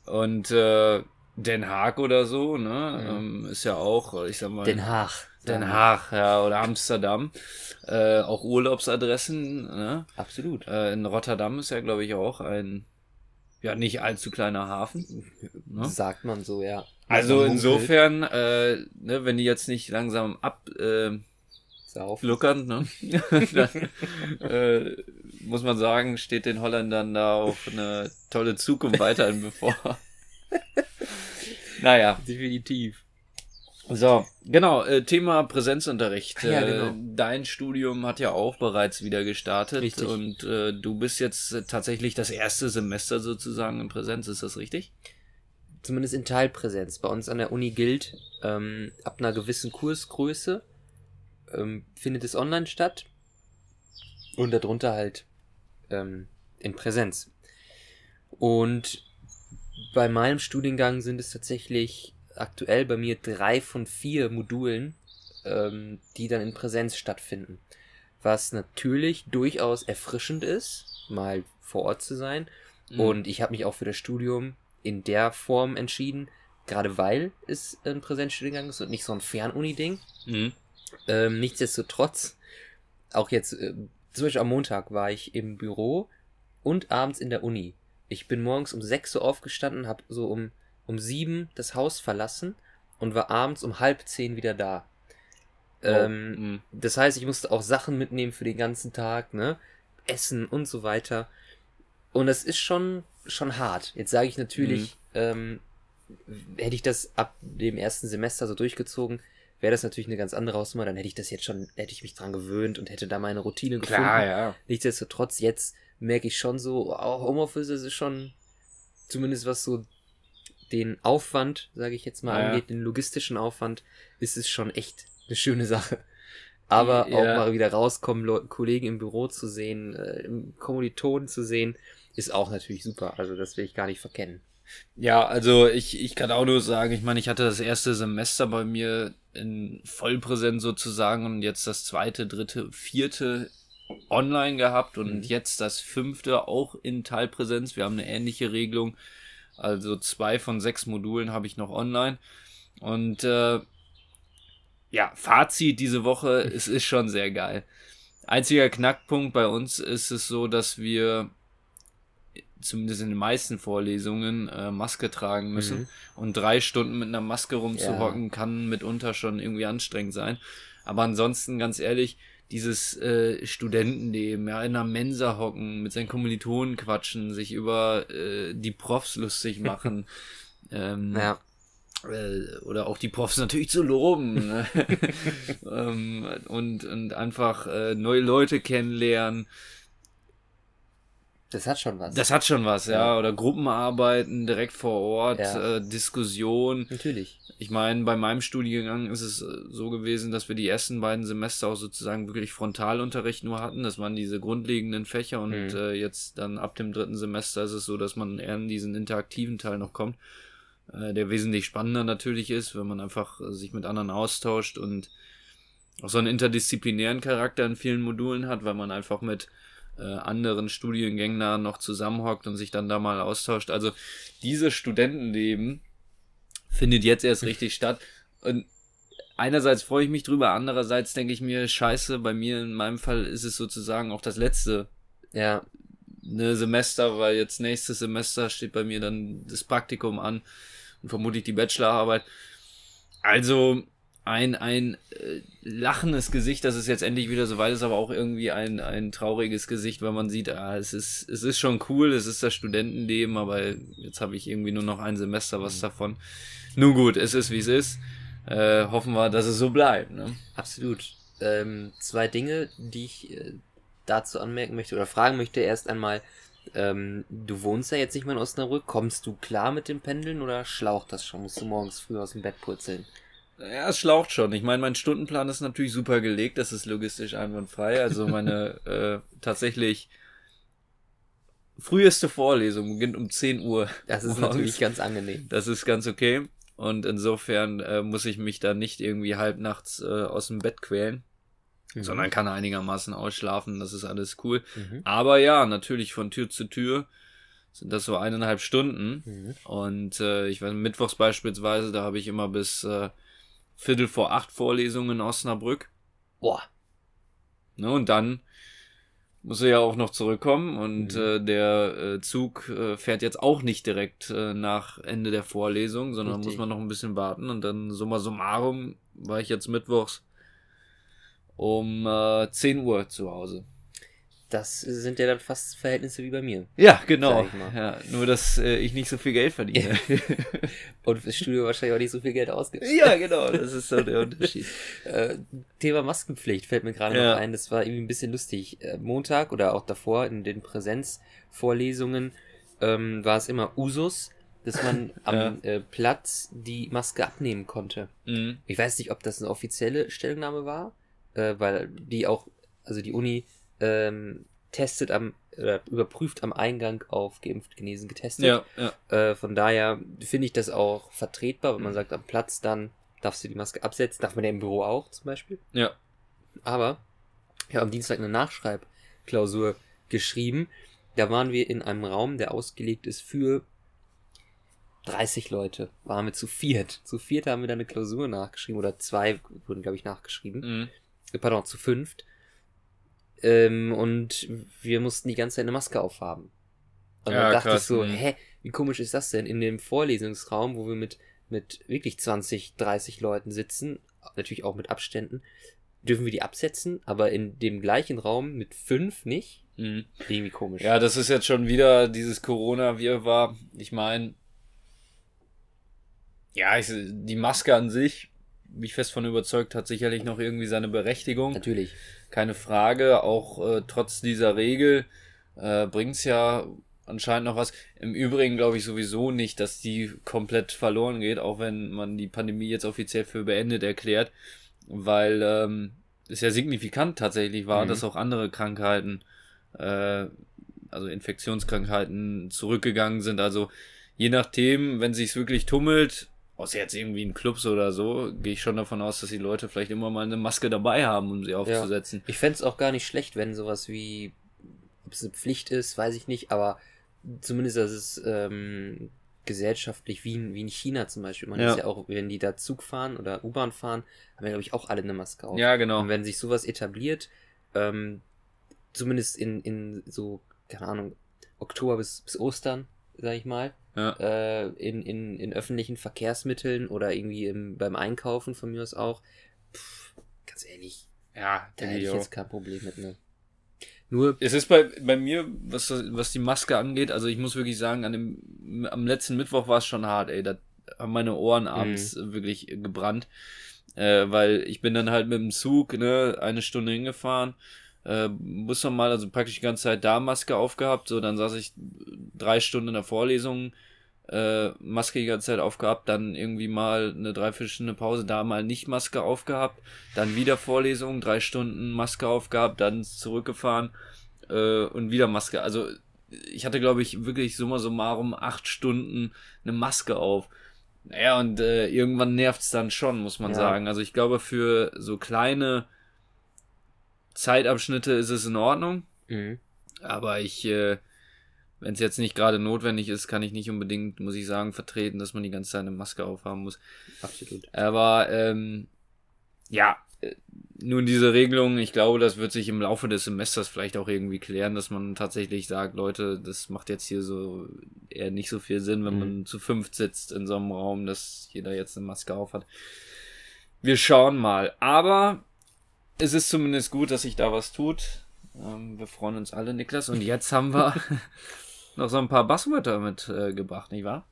[0.06, 1.02] Und äh,
[1.36, 3.16] Den Haag oder so, ne, Mhm.
[3.16, 5.28] ähm, ist ja auch, ich sag mal, Den Haag.
[5.48, 7.32] Den Haag, ja, oder Amsterdam,
[7.86, 10.06] äh, auch Urlaubsadressen, ne?
[10.16, 10.68] Absolut.
[10.68, 12.84] Äh, in Rotterdam ist ja, glaube ich, auch ein,
[13.60, 15.24] ja, nicht allzu kleiner Hafen.
[15.66, 15.86] Ne?
[15.88, 16.84] Sagt man so, ja.
[17.08, 21.24] Also insofern, äh, ne, wenn die jetzt nicht langsam abfluckern, äh,
[21.86, 22.22] Sauf.
[22.22, 22.86] ne,
[24.40, 24.96] dann äh,
[25.40, 29.76] muss man sagen, steht den Holländern da auch eine tolle Zukunft weiterhin bevor.
[31.82, 33.02] naja, Definitiv.
[33.90, 36.42] so, genau, äh, Thema Präsenzunterricht.
[36.44, 36.94] Ja, Äh, genau.
[37.14, 40.06] Dein Studium hat ja auch bereits wieder gestartet Richtig.
[40.08, 44.92] und äh, du bist jetzt tatsächlich das erste Semester sozusagen in Präsenz, ist das richtig?
[45.82, 46.98] Zumindest in Teilpräsenz.
[46.98, 50.62] Bei uns an der Uni gilt, ähm, ab einer gewissen Kursgröße
[51.52, 53.06] ähm, findet es online statt
[54.36, 55.24] und darunter halt
[55.90, 57.30] ähm, in Präsenz.
[58.30, 59.04] Und
[59.94, 64.94] bei meinem Studiengang sind es tatsächlich aktuell bei mir drei von vier Modulen,
[65.44, 67.58] ähm, die dann in Präsenz stattfinden.
[68.22, 72.48] Was natürlich durchaus erfrischend ist, mal vor Ort zu sein.
[72.90, 73.00] Mhm.
[73.00, 76.28] Und ich habe mich auch für das Studium in der Form entschieden,
[76.66, 80.00] gerade weil es ein Präsenzstudiengang ist und nicht so ein Fernuni-Ding.
[80.26, 80.52] Mhm.
[81.08, 82.36] Ähm, nichtsdestotrotz,
[83.12, 83.74] auch jetzt, äh,
[84.12, 86.08] zum Beispiel am Montag war ich im Büro
[86.62, 87.74] und abends in der Uni.
[88.08, 90.50] Ich bin morgens um 6 Uhr aufgestanden, habe so um,
[90.86, 92.54] um 7 das Haus verlassen
[92.98, 94.86] und war abends um halb 10 wieder da.
[95.82, 96.62] Oh, ähm, mhm.
[96.70, 99.58] das heißt, ich musste auch Sachen mitnehmen für den ganzen Tag, ne?
[100.06, 101.28] Essen und so weiter.
[102.12, 103.92] Und das ist schon, schon hart.
[103.94, 105.20] Jetzt sage ich natürlich, mhm.
[105.20, 105.60] ähm,
[106.56, 109.20] hätte ich das ab dem ersten Semester so durchgezogen,
[109.60, 110.84] wäre das natürlich eine ganz andere Hausnummer.
[110.84, 113.40] Dann hätte ich das jetzt schon, hätte ich mich dran gewöhnt und hätte da meine
[113.40, 114.02] Routine gefunden.
[114.02, 114.56] Klar, ja.
[114.68, 118.32] Nichtsdestotrotz, jetzt merke ich schon so, auch Homeoffice ist schon,
[119.08, 119.84] zumindest was so
[120.72, 123.84] den Aufwand, sage ich jetzt mal, ja, angeht, den logistischen Aufwand,
[124.18, 125.98] ist es schon echt eine schöne Sache.
[126.68, 127.18] Aber ja.
[127.18, 131.76] auch mal wieder rauskommen, Leute, Kollegen im Büro zu sehen, äh, Kommilitonen zu sehen,
[132.14, 133.18] ist auch natürlich super.
[133.18, 134.40] Also das will ich gar nicht verkennen.
[134.96, 138.46] Ja, also ich, ich kann auch nur sagen, ich meine, ich hatte das erste Semester
[138.46, 143.50] bei mir in Vollpräsenz sozusagen und jetzt das zweite, dritte, vierte
[144.08, 145.22] online gehabt und mhm.
[145.22, 147.76] jetzt das fünfte auch in Teilpräsenz.
[147.76, 148.96] Wir haben eine ähnliche Regelung.
[149.56, 152.18] Also zwei von sechs Modulen habe ich noch online.
[152.80, 153.60] Und äh,
[154.90, 157.64] ja, Fazit diese Woche, es ist schon sehr geil.
[158.26, 161.30] Einziger Knackpunkt bei uns ist es so, dass wir
[162.62, 165.80] zumindest in den meisten Vorlesungen äh, Maske tragen müssen.
[165.80, 165.88] Mhm.
[166.16, 168.28] Und drei Stunden mit einer Maske rumzuhocken, ja.
[168.30, 170.38] kann mitunter schon irgendwie anstrengend sein.
[170.84, 172.16] Aber ansonsten, ganz ehrlich,
[172.50, 178.52] dieses äh, Studentenleben, ja, in einer Mensa hocken, mit seinen Kommilitonen quatschen, sich über äh,
[178.54, 180.06] die Profs lustig machen.
[180.70, 181.40] ähm, ja.
[182.04, 184.34] Äh, oder auch die Profs natürlich zu loben.
[184.34, 184.66] Ne?
[185.70, 189.46] ähm, und, und einfach äh, neue Leute kennenlernen.
[191.52, 192.14] Das hat schon was.
[192.14, 192.92] Das hat schon was, ja.
[192.92, 193.18] ja.
[193.18, 195.76] Oder Gruppenarbeiten direkt vor Ort, ja.
[195.76, 196.86] äh, Diskussion.
[196.90, 197.38] Natürlich.
[197.58, 201.24] Ich meine, bei meinem Studiengang ist es äh, so gewesen, dass wir die ersten beiden
[201.24, 203.82] Semester auch sozusagen wirklich Frontalunterricht nur hatten.
[203.82, 205.76] Das waren diese grundlegenden Fächer und mhm.
[205.76, 208.94] äh, jetzt dann ab dem dritten Semester ist es so, dass man eher in diesen
[208.94, 210.16] interaktiven Teil noch kommt,
[210.92, 215.10] äh, der wesentlich spannender natürlich ist, wenn man einfach äh, sich mit anderen austauscht und
[216.02, 219.48] auch so einen interdisziplinären Charakter in vielen Modulen hat, weil man einfach mit
[219.98, 223.70] äh, anderen Studiengängen noch zusammenhockt und sich dann da mal austauscht.
[223.70, 223.92] Also
[224.42, 225.80] dieses Studentenleben
[226.68, 228.00] findet jetzt erst richtig statt.
[228.40, 228.66] Und
[229.36, 233.24] einerseits freue ich mich drüber, andererseits denke ich mir, scheiße, bei mir in meinem Fall
[233.24, 234.88] ist es sozusagen auch das letzte
[235.32, 235.62] ja.
[236.22, 240.42] ne, Semester, weil jetzt nächstes Semester steht bei mir dann das Praktikum an
[241.02, 242.24] und vermutlich die Bachelorarbeit.
[243.22, 243.84] Also
[244.24, 248.10] ein, ein äh, lachendes Gesicht, dass es jetzt endlich wieder so weit ist, aber auch
[248.10, 252.12] irgendwie ein, ein trauriges Gesicht, weil man sieht, ah, es ist, es ist schon cool,
[252.12, 255.80] es ist das Studentenleben, aber jetzt habe ich irgendwie nur noch ein Semester was mhm.
[255.80, 256.16] davon.
[256.76, 257.98] Nun gut, es ist wie es ist.
[258.46, 260.10] Äh, hoffen wir, dass es so bleibt.
[260.12, 260.36] Ne?
[260.54, 261.14] Absolut.
[261.40, 263.54] Ähm, zwei Dinge, die ich äh,
[264.06, 265.60] dazu anmerken möchte oder fragen möchte.
[265.60, 266.22] Erst einmal,
[266.74, 268.86] ähm, du wohnst ja jetzt nicht mehr in Osnabrück.
[268.86, 271.42] Kommst du klar mit dem Pendeln oder schlaucht das schon?
[271.42, 273.04] Musst du morgens früh aus dem Bett purzeln?
[273.70, 274.52] Ja, es schlaucht schon.
[274.52, 278.02] Ich meine, mein Stundenplan ist natürlich super gelegt, das ist logistisch einwandfrei.
[278.02, 280.08] Also meine äh, tatsächlich
[281.78, 283.88] früheste Vorlesung beginnt um 10 Uhr.
[284.06, 284.56] Das ist morgens.
[284.56, 285.46] natürlich ganz angenehm.
[285.48, 286.48] Das ist ganz okay.
[286.76, 291.22] Und insofern äh, muss ich mich da nicht irgendwie halbnachts äh, aus dem Bett quälen.
[291.94, 292.04] Mhm.
[292.04, 294.64] Sondern kann einigermaßen ausschlafen, das ist alles cool.
[294.74, 295.02] Mhm.
[295.04, 297.06] Aber ja, natürlich von Tür zu Tür
[297.72, 299.22] sind das so eineinhalb Stunden.
[299.24, 299.54] Mhm.
[299.64, 303.10] Und äh, ich weiß, mittwochs beispielsweise, da habe ich immer bis äh,
[303.82, 305.90] Viertel vor acht Vorlesungen in Osnabrück.
[306.40, 306.62] Boah.
[307.76, 308.40] Ne, und dann
[309.42, 311.20] muss er ja auch noch zurückkommen und mhm.
[311.20, 316.14] äh, der äh, Zug äh, fährt jetzt auch nicht direkt äh, nach Ende der Vorlesung,
[316.14, 316.52] sondern Richtig.
[316.52, 320.24] muss man noch ein bisschen warten und dann summa summarum war ich jetzt mittwochs
[321.56, 323.64] um äh, 10 Uhr zu Hause.
[324.52, 326.66] Das sind ja dann fast Verhältnisse wie bei mir.
[326.76, 327.48] Ja, genau.
[327.74, 329.98] Ja, nur, dass äh, ich nicht so viel Geld verdiene.
[331.04, 332.84] Und fürs Studio wahrscheinlich auch nicht so viel Geld ausgibt.
[332.86, 333.50] Ja, genau.
[333.50, 334.66] Das ist so der Unterschied.
[335.04, 335.36] äh,
[335.78, 337.30] Thema Maskenpflicht fällt mir gerade ja.
[337.32, 337.52] noch ein.
[337.52, 338.76] Das war irgendwie ein bisschen lustig.
[338.82, 342.32] Äh, Montag oder auch davor in den Präsenzvorlesungen
[342.82, 344.32] ähm, war es immer Usus,
[344.64, 345.56] dass man am Ja.
[345.62, 348.08] äh, Platz die Maske abnehmen konnte.
[348.26, 348.58] Mhm.
[348.66, 350.94] Ich weiß nicht, ob das eine offizielle Stellungnahme war,
[351.34, 352.46] äh, weil die auch,
[352.84, 353.44] also die Uni
[353.82, 358.46] ähm, testet am, oder überprüft am Eingang auf geimpft, genesen, getestet.
[358.46, 358.92] Ja, ja.
[359.16, 362.90] Äh, von daher finde ich das auch vertretbar, wenn man sagt, am Platz dann
[363.20, 365.58] darfst du die Maske absetzen, darf man ja im Büro auch zum Beispiel.
[365.72, 365.92] Ja.
[366.64, 366.98] Aber
[367.68, 369.76] ich habe am Dienstag eine Nachschreibklausur
[370.08, 370.68] geschrieben.
[371.16, 373.64] Da waren wir in einem Raum, der ausgelegt ist für
[375.06, 375.90] 30 Leute.
[376.04, 377.00] Waren wir zu viert.
[377.04, 380.60] Zu viert haben wir da eine Klausur nachgeschrieben oder zwei wurden, glaube ich, nachgeschrieben.
[380.60, 380.88] Mhm.
[381.32, 382.24] Äh, Pardon, zu fünft.
[383.42, 384.48] Ähm, und
[384.82, 386.50] wir mussten die ganze Zeit eine Maske aufhaben.
[387.24, 388.10] Und Ja, dann dachte krass, ich so, mhm.
[388.10, 389.46] hä, wie komisch ist das denn?
[389.46, 394.00] In dem Vorlesungsraum, wo wir mit, mit wirklich 20, 30 Leuten sitzen,
[394.36, 395.42] natürlich auch mit Abständen,
[396.02, 399.64] dürfen wir die absetzen, aber in dem gleichen Raum mit fünf nicht?
[399.76, 400.04] Mhm.
[400.28, 400.82] Irgendwie komisch.
[400.82, 403.56] Ja, das ist jetzt schon wieder dieses Corona-Wirrwarr.
[403.76, 404.34] Ich meine,
[406.54, 408.31] ja, ich, die Maske an sich,
[408.74, 411.52] bin ich fest von überzeugt, hat sicherlich noch irgendwie seine Berechtigung.
[411.52, 411.92] Natürlich.
[412.30, 413.22] Keine Frage.
[413.22, 415.04] Auch äh, trotz dieser Regel
[415.56, 416.66] äh, bringt's ja
[417.04, 417.72] anscheinend noch was.
[418.00, 422.28] Im Übrigen glaube ich sowieso nicht, dass die komplett verloren geht, auch wenn man die
[422.28, 424.32] Pandemie jetzt offiziell für beendet erklärt,
[424.86, 425.92] weil ähm,
[426.28, 427.88] es ja signifikant tatsächlich war, Mhm.
[427.88, 429.22] dass auch andere Krankheiten,
[429.78, 430.26] äh,
[430.90, 433.40] also Infektionskrankheiten zurückgegangen sind.
[433.40, 433.70] Also
[434.16, 436.28] je nachdem, wenn sich's wirklich tummelt,
[436.62, 439.68] außer jetzt irgendwie in Clubs oder so, gehe ich schon davon aus, dass die Leute
[439.68, 442.22] vielleicht immer mal eine Maske dabei haben, um sie aufzusetzen.
[442.26, 444.32] Ich fänd's auch gar nicht schlecht, wenn sowas wie,
[445.04, 446.78] ob es eine Pflicht ist, weiß ich nicht, aber
[447.40, 449.10] zumindest, dass es ähm,
[449.44, 451.72] gesellschaftlich, wie in, wie in China zum Beispiel, man Ja.
[451.72, 454.04] ist ja auch, wenn die da Zug fahren oder U-Bahn fahren,
[454.36, 455.58] haben ja, glaube ich, auch alle eine Maske auf.
[455.58, 456.00] Ja, genau.
[456.00, 457.28] Und wenn sich sowas etabliert,
[457.74, 458.20] ähm,
[458.92, 461.16] zumindest in, in so, keine Ahnung,
[461.58, 462.86] Oktober bis, bis Ostern,
[463.18, 464.16] sag ich mal, Ja.
[464.18, 469.22] äh, in, in, in öffentlichen Verkehrsmitteln oder irgendwie im, beim Einkaufen von mir aus auch,
[469.74, 470.14] pff,
[470.46, 472.14] ganz ehrlich, Ja, da hätte ich auch.
[472.14, 473.16] jetzt kein Problem mit, ne?
[474.10, 477.78] Nur, Es ist bei, bei mir, was, was die Maske angeht, also ich muss wirklich
[477.78, 480.42] sagen, an dem, am letzten Mittwoch war es schon hart, ey.
[480.42, 480.58] Da
[480.98, 483.26] haben meine Ohren abends wirklich gebrannt.
[483.94, 487.54] Äh, weil ich bin dann halt mit dem Zug, ne, eine Stunde hingefahren,
[488.04, 491.54] äh, muss noch mal, also praktisch die ganze Zeit da Maske aufgehabt, so, dann saß
[491.54, 493.72] ich drei Stunden in der Vorlesung,
[494.28, 498.88] äh, Maske die ganze Zeit aufgehabt, dann irgendwie mal eine Dreiviertelstunde Pause, da mal nicht
[498.88, 499.80] Maske aufgehabt,
[500.14, 503.90] dann wieder Vorlesung, drei Stunden Maske aufgehabt, dann zurückgefahren
[504.48, 505.62] äh, und wieder Maske.
[505.62, 505.88] Also
[506.50, 509.32] ich hatte, glaube ich, wirklich summa summarum acht Stunden
[509.64, 510.48] eine Maske auf.
[511.04, 513.56] Naja, und äh, irgendwann nervt's dann schon, muss man Ja.
[513.56, 513.88] sagen.
[513.88, 515.84] Also ich glaube, für so kleine
[517.34, 519.04] Zeitabschnitte ist es in Ordnung.
[519.28, 519.56] mh,
[520.00, 520.98] Aber ich, äh,
[521.80, 525.18] wenn es jetzt nicht gerade notwendig ist, kann ich nicht unbedingt, muss ich sagen, vertreten,
[525.18, 526.78] dass man die ganze Zeit eine Maske aufhaben muss.
[527.22, 527.66] absolut.
[527.74, 528.86] Aber ähm,
[529.68, 530.34] ja, äh,
[530.80, 534.38] nun diese Regelung, ich glaube, das wird sich im Laufe des Semesters vielleicht auch irgendwie
[534.40, 537.68] klären, dass man tatsächlich sagt, Leute, das macht jetzt hier so
[538.10, 539.18] eher nicht so viel Sinn, wenn Mhm.
[539.20, 542.66] man zu fünft sitzt in so einem Raum, dass jeder jetzt eine Maske auf hat.
[543.80, 544.74] Wir schauen mal.
[544.80, 545.44] Aber
[546.22, 548.24] es ist zumindest gut, dass sich da was tut.
[548.54, 550.08] Ähm, wir freuen uns alle, Niklas.
[550.08, 550.94] Und jetzt haben wir
[551.96, 554.26] noch so ein paar Basswörter mitgebracht, äh, nicht wahr?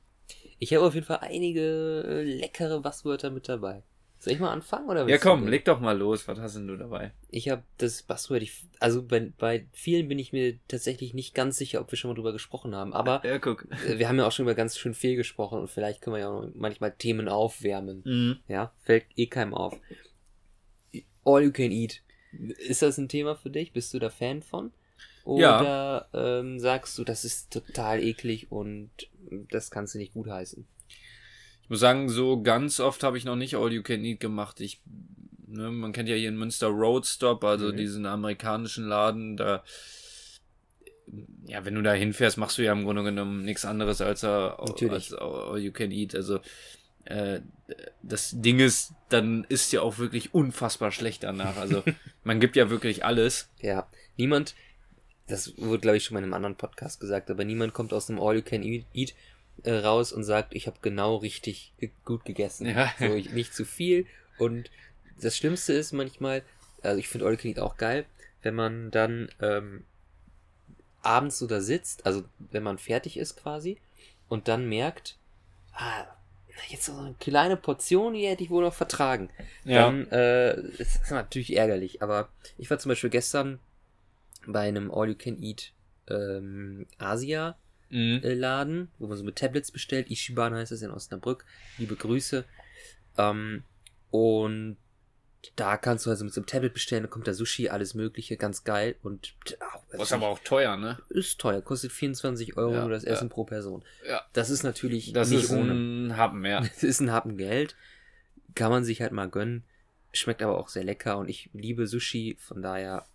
[0.59, 3.83] Ich habe auf jeden Fall einige äh, leckere Basswörter mit dabei.
[4.19, 6.27] Soll ich mal anfangen oder Ja, komm, leg doch mal los.
[6.27, 7.11] Was hast denn du dabei?
[7.31, 11.57] Ich habe das Buzzword, ich, also bei, bei vielen bin ich mir tatsächlich nicht ganz
[11.57, 13.65] sicher, ob wir schon mal drüber gesprochen haben, aber Ja, guck.
[13.87, 16.19] äh, wir haben ja auch schon über ganz schön viel gesprochen und vielleicht können wir
[16.19, 18.03] ja auch manchmal Themen aufwärmen.
[18.05, 18.37] Mhm.
[18.47, 19.75] Ja, fällt eh keinem auf.
[21.25, 22.01] All you can eat.
[22.57, 23.73] Ist das ein Thema für dich?
[23.73, 24.71] Bist du da Fan von?
[25.23, 28.89] Oder ähm, sagst du, das ist total eklig und
[29.51, 30.65] das kannst du nicht gutheißen?
[31.63, 34.59] Ich muss sagen, so ganz oft habe ich noch nicht All You Can Eat gemacht.
[34.61, 34.81] Ich,
[35.47, 37.77] ne, man kennt ja hier in Münster Roadstop, also Mhm.
[37.77, 39.63] diesen amerikanischen Laden, da,
[41.45, 44.27] ja, wenn du da hinfährst, machst du ja im Grunde genommen nichts anderes als, äh,
[44.27, 44.91] Natürlich.
[44.91, 46.15] als All You Can Eat.
[46.15, 46.39] Also,
[47.05, 47.41] äh,
[48.01, 51.57] das Ding ist, dann ist ja auch wirklich unfassbar schlecht danach.
[51.57, 51.83] Also,
[52.23, 53.49] man gibt ja wirklich alles.
[53.61, 53.87] Ja,
[54.17, 54.55] niemand,
[55.27, 58.07] das wurde glaube ich schon mal in einem anderen Podcast gesagt, aber niemand kommt aus
[58.07, 59.13] dem All You Can Eat,
[59.63, 61.73] äh, raus und sagt, ich habe genau richtig
[62.05, 62.67] gut gegessen.
[62.67, 62.93] Ja.
[62.99, 64.05] So, ich, nicht zu viel.
[64.37, 64.71] Und
[65.19, 66.43] das Schlimmste ist manchmal,
[66.81, 68.05] also ich finde All You Can Eat auch geil,
[68.41, 69.83] wenn man dann ähm,
[71.01, 73.77] abends so da sitzt, also wenn man fertig ist quasi,
[74.29, 75.17] und dann merkt,
[75.73, 76.05] ah,
[76.69, 79.29] jetzt so eine kleine Portion, die hätte ich wohl noch vertragen
[79.65, 82.01] dann äh, ist das natürlich ärgerlich.
[82.01, 83.59] Aber ich war zum Beispiel gestern
[84.47, 85.71] bei einem All-You-Can-Eat
[86.09, 87.57] ähm, Asia
[87.93, 88.21] Mhm.
[88.23, 90.09] äh, Laden, wo man so mit Tablets bestellt.
[90.09, 91.45] Ishiban heißt es in Osnabrück.
[91.77, 92.45] Liebe Grüße.
[93.17, 93.63] Ähm,
[94.11, 94.77] und
[95.55, 98.37] da kannst du also mit so einem Tablet bestellen, da kommt da Sushi, alles mögliche,
[98.37, 98.95] ganz geil.
[99.01, 99.35] Und
[99.73, 100.99] auch, Das ist aber auch teuer, ne?
[101.09, 103.11] ist teuer, kostet 24 Euro Ja, nur das ja.
[103.11, 103.83] Essen pro Person.
[104.07, 104.21] Ja.
[104.33, 105.73] Das ist natürlich Das nicht ist ohne.
[105.73, 106.59] ein Happen, ja.
[106.75, 107.75] Es ist ein Happen Geld.
[108.55, 109.63] Kann man sich halt mal gönnen.
[110.13, 113.05] Schmeckt aber auch sehr lecker und ich liebe Sushi, von daher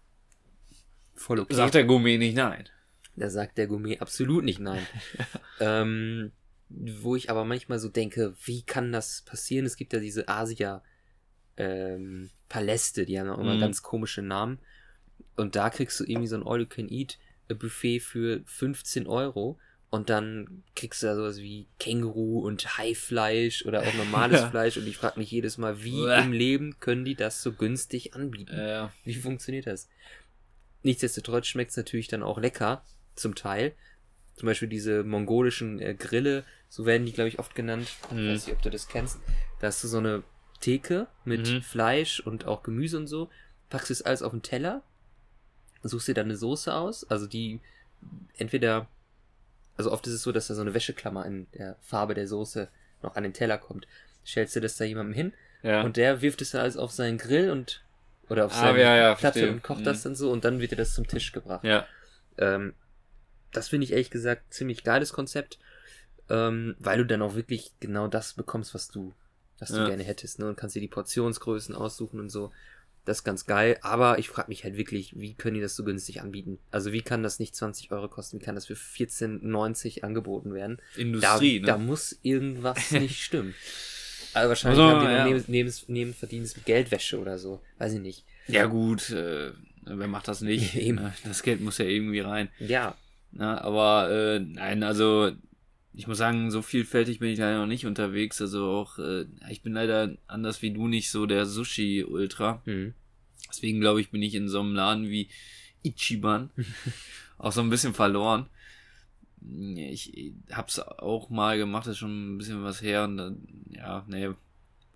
[1.15, 1.55] voll okay.
[1.55, 2.69] Sagt der Gourmet nicht nein.
[3.17, 4.87] Da sagt der Gourmet absolut nicht nein.
[5.61, 6.33] ähm,
[6.69, 9.67] wo ich aber manchmal so denke, wie kann das passieren?
[9.67, 10.83] Es gibt ja diese Asia
[11.57, 13.61] ähm, Paläste, die haben auch immer Mhm.
[13.61, 14.59] ganz komische Namen.
[15.37, 19.59] Und da kriegst du irgendwie so ein All-You-Can-Eat-Buffet für 15 Euro.
[19.91, 24.51] Und dann kriegst du da sowas wie Känguru und Haifleisch oder auch normales Ja.
[24.51, 24.77] Fleisch.
[24.77, 26.23] Und ich frage mich jedes Mal, wie Bäh.
[26.23, 28.57] im Leben können die das so günstig anbieten?
[28.57, 28.93] Ja.
[29.05, 29.89] Wie funktioniert das?
[30.83, 33.75] Nichtsdestotrotz schmeckt es natürlich dann auch lecker, zum Teil.
[34.35, 37.89] Zum Beispiel diese mongolischen äh, Grille, so werden die, glaube ich, oft genannt.
[38.11, 38.29] Ich Mhm.
[38.29, 39.19] weiß nicht, ob du das kennst.
[39.61, 40.23] Da hast du so eine
[40.67, 41.63] Theke mit Mhm.
[41.63, 43.31] Fleisch und auch Gemüse und so.
[43.71, 44.83] Packst es alles auf den Teller,
[45.83, 47.61] suchst dir dann eine Soße aus, also die
[48.37, 48.89] entweder,
[49.77, 52.69] also oft ist es so, dass da so eine Wäscheklammer in der Farbe der Soße
[53.03, 53.87] noch an den Teller kommt.
[54.27, 55.83] Stellst du das da jemandem hin Ja.
[55.83, 57.85] und der wirft es dann alles auf seinen Grill und
[58.29, 59.53] oder auf Ah, seine ja, ja, Platte verstehe.
[59.53, 59.85] und kocht Mhm.
[59.85, 61.65] das dann so und dann wird dir das zum Tisch gebracht.
[61.65, 61.87] ja.
[62.39, 62.75] Ähm,
[63.53, 65.59] das finde ich ehrlich gesagt ziemlich geiles Konzept,
[66.29, 69.15] ähm, weil du dann auch wirklich genau das bekommst, was du,
[69.59, 69.87] was du Ja.
[69.89, 70.49] gerne hättest, ne?
[70.49, 72.51] Und kannst dir die Portionsgrößen aussuchen und so.
[73.05, 75.85] Das ist ganz geil, aber ich frage mich halt wirklich, wie können die das so
[75.85, 76.59] günstig anbieten?
[76.73, 78.41] Also wie kann das nicht 20 Euro kosten?
[78.41, 80.79] Wie kann das für 14,90 angeboten werden?
[80.97, 81.85] Industrie, da, da ne?
[81.85, 83.55] muss irgendwas nicht stimmen.
[84.35, 85.25] Also wahrscheinlich Also, haben die ja.
[85.25, 87.61] neben, neben, Nebenverdienst mit Geldwäsche oder so.
[87.79, 88.25] Weiß ich nicht.
[88.49, 89.53] Ja, gut, äh,
[89.85, 90.75] wer macht das nicht?
[90.77, 91.01] Eben.
[91.25, 92.49] Das Geld muss ja irgendwie rein.
[92.59, 92.97] Ja,
[93.31, 95.31] Na, aber äh, nein, also
[95.97, 98.41] ich muss sagen, so vielfältig bin ich leider noch nicht unterwegs.
[98.41, 102.63] Also auch, äh, ich bin leider anders wie du nicht so der Sushi-Ultra.
[102.65, 102.95] hm.
[103.49, 105.29] Deswegen glaube ich, bin ich in so einem Laden wie
[105.83, 106.51] Ichiban
[107.39, 108.47] auch so ein bisschen verloren.
[109.77, 113.05] Ich hab's auch mal gemacht, das ist schon ein bisschen was her.
[113.05, 114.31] Und dann, ja, nee.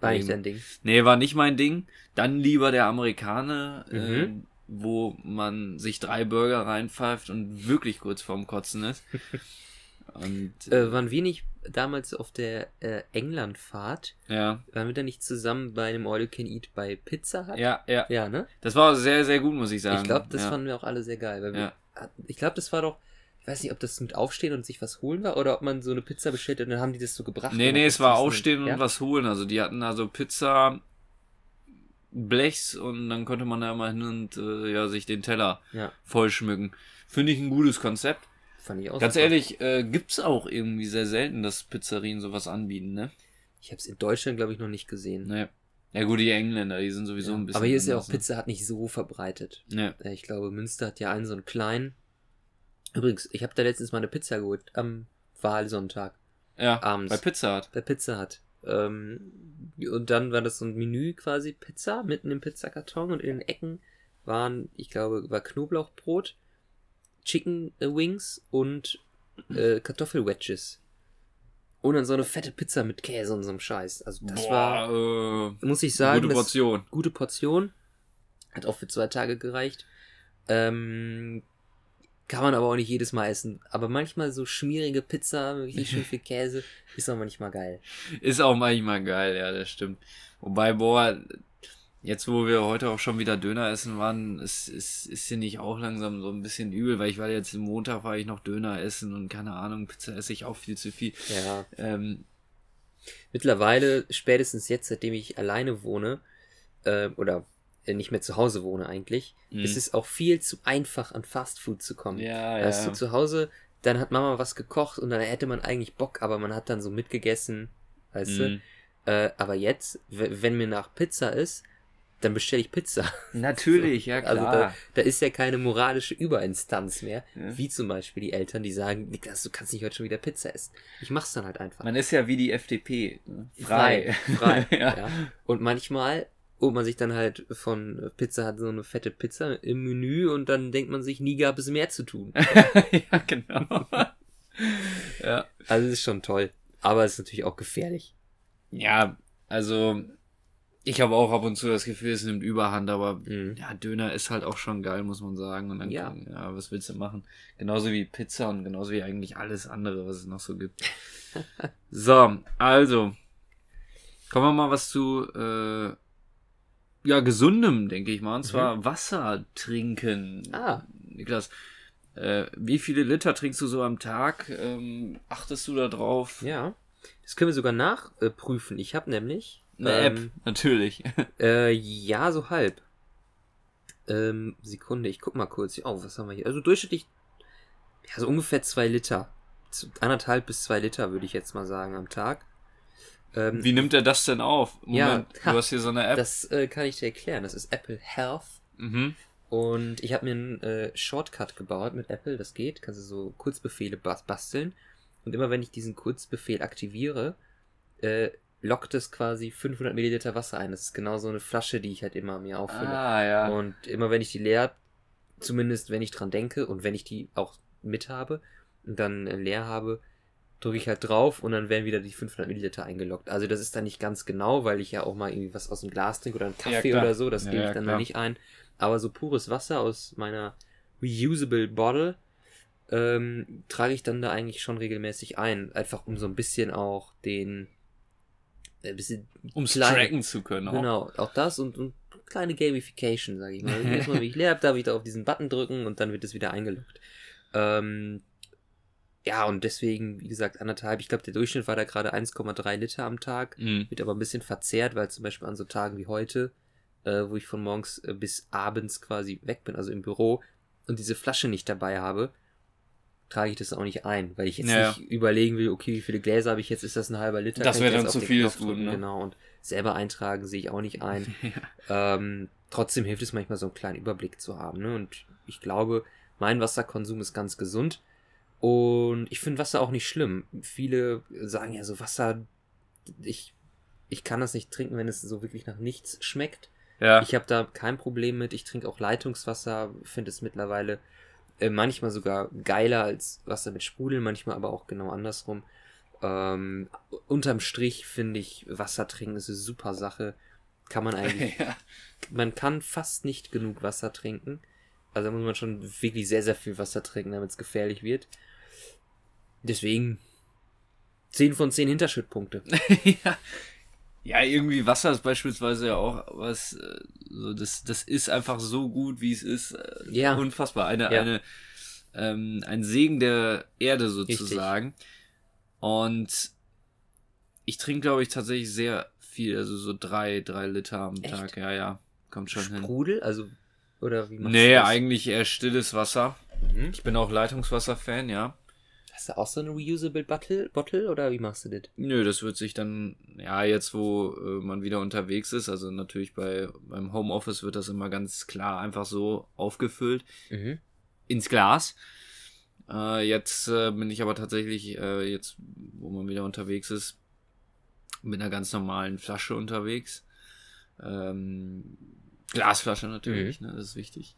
[0.01, 0.61] war nicht dein Ding.
[0.83, 1.87] Nee, war nicht mein Ding.
[2.15, 3.97] Dann lieber der Amerikaner, Mhm.
[3.97, 4.29] äh,
[4.67, 9.03] wo man sich drei Burger reinpfeift und wirklich kurz vorm Kotzen ist.
[10.15, 14.15] Und Äh, waren wir nicht damals auf der äh, Englandfahrt?
[14.29, 17.59] ja, Waren wir da nicht zusammen bei einem All You Can Eat bei Pizza Hut?
[17.59, 18.07] ja, ja.
[18.09, 18.47] Ja, ne?
[18.61, 19.99] Das war sehr, sehr gut, muss ich sagen.
[19.99, 20.51] ich glaube, das ja.
[20.51, 21.43] fanden wir auch alle sehr geil.
[21.43, 21.73] Weil wir, Ja.
[21.95, 22.97] hatten- Ich glaube, das war doch,
[23.41, 25.83] ich weiß nicht, ob das mit Aufstehen und sich was holen war oder ob man
[25.83, 27.53] so eine Pizza bestellt hat und dann haben die das so gebracht.
[27.55, 28.75] Nee, nee, es war aufstehen ja?
[28.75, 29.27] und was holen.
[29.27, 30.81] Also die hatten also Pizza,
[32.13, 35.93] Blechs und dann konnte man da mal hin und äh, ja, sich den Teller Ja,
[36.05, 36.73] vollschmücken.
[37.07, 38.27] Finde ich ein gutes Konzept.
[38.61, 39.25] Fand ich auch Ganz super.
[39.25, 43.11] ehrlich, äh, gibt's auch irgendwie sehr selten, dass Pizzerien sowas anbieten, ne?
[43.61, 45.27] Ich habe es in Deutschland, glaube ich, noch nicht gesehen.
[45.27, 45.49] Ne.
[45.93, 47.39] Ja gut, die Engländer, die sind sowieso Ja.
[47.39, 47.57] ein bisschen.
[47.59, 48.13] Aber hier ist ja auch ne?
[48.15, 49.65] Pizza hat nicht so verbreitet.
[49.71, 49.95] Ne.
[50.05, 51.95] Äh, Ich glaube, Münster hat ja einen so einen kleinen.
[52.95, 55.07] Übrigens, ich habe da letztens mal eine Pizza geholt am
[55.43, 56.15] Wahlsonntag
[56.59, 57.11] Ja, Abends.
[57.11, 57.71] bei Pizza Hut.
[57.73, 58.41] bei Pizza Hut.
[58.65, 59.33] Ähm,
[59.91, 63.49] und dann war das so ein Menü quasi Pizza mitten im Pizzakarton und in den
[63.49, 63.81] Ecken
[64.25, 66.37] waren, ich glaube, war Knoblauchbrot,
[67.31, 68.99] Chicken äh, Wings und
[69.51, 70.81] äh, Kartoffelwedges.
[71.81, 74.03] Und dann so eine fette Pizza mit Käse und so einem Scheiß.
[74.03, 76.85] Also das war, war äh, muss ich sagen, gute Portion.
[76.91, 77.73] gute Portion.
[78.53, 79.87] Hat auch für zwei Tage gereicht.
[80.49, 81.43] Ähm,
[82.27, 83.61] kann man aber auch nicht jedes Mal essen.
[83.71, 86.65] Aber manchmal so schmierige Pizza, richtig schön viel Käse,
[86.97, 87.81] ist auch manchmal geil.
[88.21, 89.99] Ist auch manchmal geil, ja, das stimmt.
[90.41, 91.17] Wobei, boah,
[92.03, 95.59] jetzt wo wir heute auch schon wieder Döner essen waren, ist, ist, ist hier nicht
[95.59, 98.41] auch langsam so ein bisschen übel, weil ich war jetzt am Montag war ich noch
[98.41, 101.13] Döner essen und keine Ahnung, Pizza esse ich auch viel zu viel.
[101.29, 101.67] Ja.
[101.77, 102.25] Ähm,
[103.33, 106.21] Mittlerweile, spätestens jetzt, seitdem ich alleine wohne,
[106.85, 107.45] äh, oder
[107.87, 109.61] nicht mehr zu Hause wohne eigentlich, Mhm.
[109.61, 112.19] ist es auch viel zu einfach an Fastfood zu kommen.
[112.19, 112.91] ja, Da hast ja.
[112.91, 113.51] du zu Hause,
[113.83, 116.83] dann hat Mama was gekocht und dann hätte man eigentlich Bock, aber man hat dann
[116.83, 117.69] so mitgegessen,
[118.13, 118.49] weißt du?
[118.49, 118.61] Mhm.
[119.07, 121.65] Äh, aber jetzt, wenn mir nach Pizza ist,
[122.21, 123.05] dann bestelle ich Pizza.
[123.33, 124.31] Natürlich, ja klar.
[124.33, 127.57] Also da, da ist ja keine moralische Überinstanz mehr, Ja.
[127.57, 130.55] wie zum Beispiel die Eltern, die sagen, Niklas, du kannst nicht heute schon wieder Pizza
[130.55, 130.73] essen.
[131.01, 131.85] Ich mach's dann halt einfach.
[131.85, 133.21] Man ist ja wie die FDP.
[133.27, 133.49] ne?
[133.59, 134.15] frei.
[134.37, 134.67] Frei.
[134.67, 134.97] frei ja.
[134.97, 135.09] ja.
[135.47, 136.27] Und manchmal
[136.61, 140.49] holt man sich dann halt von Pizza hat so eine fette Pizza im Menü und
[140.51, 142.35] dann denkt man sich, nie gab es mehr zu tun.
[142.93, 143.87] ja, genau.
[145.23, 145.47] ja.
[145.69, 146.51] Also es ist schon toll.
[146.83, 148.15] Aber es ist natürlich auch gefährlich.
[148.71, 149.17] Ja,
[149.49, 150.03] also
[150.83, 153.55] Ich habe auch ab und zu das Gefühl, es nimmt Überhand, aber Mhm.
[153.59, 155.71] ja, Döner ist halt auch schon geil, muss man sagen.
[155.71, 156.15] Und dann, Ja.
[156.31, 156.55] ja.
[156.55, 157.25] was willst du machen?
[157.59, 160.81] Genauso wie Pizza und genauso wie eigentlich alles andere, was es noch so gibt.
[161.91, 163.15] so, also.
[164.31, 165.93] Kommen wir mal was zu, äh,
[167.09, 168.37] ja, gesundem, denke ich mal.
[168.37, 170.43] Und zwar Wasser trinken.
[170.53, 170.85] Ah.
[171.03, 171.51] Niklas,
[172.15, 174.49] äh, wie viele Liter trinkst du so am Tag?
[174.49, 176.43] Ähm, achtest du da drauf?
[176.43, 176.75] Ja.
[177.23, 178.79] Das können wir sogar nachprüfen.
[178.79, 181.03] Ich habe nämlich Eine ähm, App, natürlich.
[181.41, 182.83] Äh, ja, so halb.
[184.09, 185.81] Ähm, Sekunde, ich guck mal kurz.
[185.85, 186.47] Oh, was haben wir hier?
[186.47, 187.07] Also durchschnittlich,
[188.09, 189.33] ja, so ungefähr zwei Liter.
[190.01, 192.45] Anderthalb bis zwei Liter, würde ich jetzt mal sagen, am Tag.
[193.35, 194.77] Ähm, Wie nimmt er das denn auf?
[194.87, 196.17] Ja, Moment, ha, du hast hier so eine App.
[196.17, 197.45] das äh, kann ich dir erklären.
[197.45, 198.61] Das ist Apple Health.
[198.77, 199.15] mhm.
[199.49, 202.83] Und ich habe mir einen äh, Shortcut gebaut mit Apple, das geht.
[202.83, 204.75] Kannst du so Kurzbefehle bas basteln.
[205.25, 207.35] Und immer wenn ich diesen Kurzbefehl aktiviere,
[207.99, 208.31] äh,
[208.63, 210.71] lockt es quasi 500 Milliliter Wasser ein.
[210.71, 212.99] Das ist genau so eine Flasche, die ich halt immer mir auffülle.
[212.99, 213.49] Ah, ja.
[213.49, 214.75] Und immer wenn ich die leer,
[215.41, 218.41] zumindest wenn ich dran denke und wenn ich die auch mit habe
[218.85, 220.01] und dann äh, leer habe,
[220.61, 223.31] drücke ich halt drauf und dann werden wieder die 500 Milliliter eingeloggt.
[223.31, 225.81] Also das ist dann nicht ganz genau, weil ich ja auch mal irgendwie was aus
[225.81, 227.03] dem Glas trinke oder einen Ja, Kaffee klar.
[227.03, 228.39] oder so, das Ja, gebe ich ja, dann da nicht ein.
[228.79, 230.55] Aber so pures Wasser aus meiner
[231.03, 232.17] reusable Bottle
[232.91, 235.73] ähm, trage ich dann da eigentlich schon regelmäßig ein.
[235.73, 237.69] Einfach um so ein bisschen auch den
[238.85, 239.29] ein bisschen
[239.67, 240.69] klein- tracken zu können.
[240.69, 240.73] Auch.
[240.73, 241.95] Genau, auch das und, und
[242.27, 243.81] kleine Gamification, sage ich mal.
[243.83, 246.13] Jedes Mal, wenn ich leer habe, darf ich da auf diesen Button drücken und dann
[246.13, 247.01] wird es wieder eingeloggt.
[247.53, 248.23] Ähm,
[249.25, 251.01] ja, und deswegen, wie gesagt, anderthalb.
[251.01, 253.59] Ich glaube, der Durchschnitt war da gerade 1,3 Liter am Tag.
[253.59, 253.87] Mhm.
[253.91, 256.53] Wird aber ein bisschen verzerrt, weil zum Beispiel an so Tagen wie heute,
[257.05, 260.43] äh, wo ich von morgens äh, bis abends quasi weg bin, also im Büro,
[260.87, 262.33] und diese Flasche nicht dabei habe,
[263.31, 266.01] trage ich das auch nicht ein, weil ich jetzt Ja, nicht überlegen will, okay, wie
[266.01, 267.63] viele Gläser habe ich jetzt, ist das ein halber Liter?
[267.63, 268.91] Das wäre dann zu viel des Guten, ne?
[268.91, 271.35] Genau, und selber eintragen sehe ich auch nicht ein.
[271.93, 274.81] Ähm, trotzdem hilft es manchmal, so einen kleinen Überblick zu haben.
[274.81, 274.95] Ne?
[274.95, 276.05] Und ich glaube,
[276.39, 278.01] mein Wasserkonsum ist ganz gesund.
[278.61, 280.45] Und ich finde Wasser auch nicht schlimm.
[280.63, 282.47] Viele sagen ja so, Wasser,
[283.23, 283.55] ich,
[284.09, 286.71] ich kann das nicht trinken, wenn es so wirklich nach nichts schmeckt.
[287.01, 287.23] Ja.
[287.23, 288.53] Ich habe da kein Problem mit.
[288.53, 291.01] Ich trinke auch Leitungswasser, finde es mittlerweile
[291.61, 295.63] äh, manchmal sogar geiler als Wasser mit Sprudel, manchmal aber auch genau andersrum.
[296.23, 296.89] Ähm,
[297.27, 300.35] unterm Strich finde ich, Wasser trinken ist eine super Sache.
[300.89, 301.77] Kann man eigentlich, ja.
[302.31, 304.61] man kann fast nicht genug Wasser trinken.
[305.13, 308.29] Also da muss man schon wirklich sehr, sehr viel Wasser trinken, damit es gefährlich wird.
[309.63, 310.19] Deswegen
[311.31, 312.63] 10 von 10 Hinterschüttpunkte.
[313.25, 313.39] ja.
[314.23, 318.91] Ja, irgendwie Wasser ist beispielsweise ja auch was, äh, so das, das ist einfach so
[318.91, 319.73] gut, wie es ist.
[319.73, 320.35] äh, Ja.
[320.35, 320.87] Unfassbar.
[320.87, 321.21] Eine, Ja.
[321.23, 321.41] eine,
[322.15, 324.95] ähm, ein Segen der Erde sozusagen.
[325.79, 326.51] Und
[327.65, 331.31] ich trinke, glaube ich, tatsächlich sehr viel, also so drei, drei Liter am Echt?
[331.35, 331.57] Tag.
[331.57, 331.99] Ja, ja,
[332.31, 332.83] kommt schon hin.
[332.83, 333.47] Sprudel, also,
[334.01, 334.89] oder wie machst Nee, du das?
[334.89, 336.37] eigentlich eher stilles Wasser.
[336.75, 336.91] Mhm.
[336.93, 338.55] Ich bin auch Leitungswasser-Fan, ja.
[339.21, 341.83] Hast du auch so eine reusable Bottle, Bottle oder wie machst du das?
[341.97, 346.33] Nö, das wird sich dann, ja, jetzt wo äh, man wieder unterwegs ist, also natürlich
[346.33, 350.79] bei beim Homeoffice wird das immer ganz klar einfach so aufgefüllt Mhm.
[351.27, 351.97] ins Glas.
[352.91, 357.19] Äh, jetzt äh, bin ich aber tatsächlich, äh, jetzt wo man wieder unterwegs ist,
[358.23, 360.25] mit einer ganz normalen Flasche unterwegs.
[360.99, 361.99] Ähm,
[362.53, 364.35] Glasflasche natürlich, ne, das ist wichtig.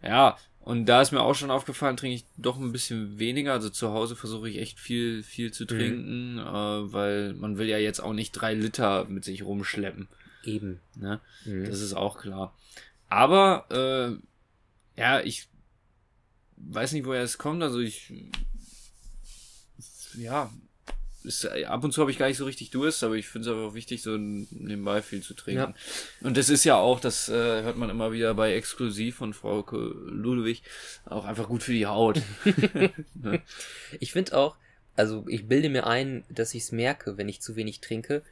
[0.00, 3.52] Ja, und da ist mir auch schon aufgefallen, trinke ich doch ein bisschen weniger.
[3.52, 7.76] Also zu Hause versuche ich echt viel, viel zu trinken, äh, weil man will ja
[7.76, 10.08] jetzt auch nicht drei Liter mit sich rumschleppen.
[10.42, 10.80] Eben.
[10.96, 11.20] Ne?
[11.44, 11.66] Mhm.
[11.66, 12.56] Das ist auch klar.
[13.10, 13.66] Aber,
[14.96, 15.48] äh, ja, ich
[16.56, 17.62] weiß nicht, woher es kommt.
[17.62, 18.10] Also ich,
[20.16, 20.50] ja,
[21.24, 23.54] ist, ab und zu habe ich gar nicht so richtig Durst, aber ich finde es
[23.54, 25.74] aber auch wichtig, so nebenbei viel zu trinken.
[26.20, 29.64] Und das ist ja auch, das äh, hört man immer wieder bei Exklusiv von Frau
[29.70, 30.62] Ludwig,
[31.04, 32.22] auch einfach gut für die Haut.
[34.00, 34.56] Ich finde auch,
[34.96, 38.22] also ich bilde mir ein, dass ich es merke, wenn ich zu wenig trinke,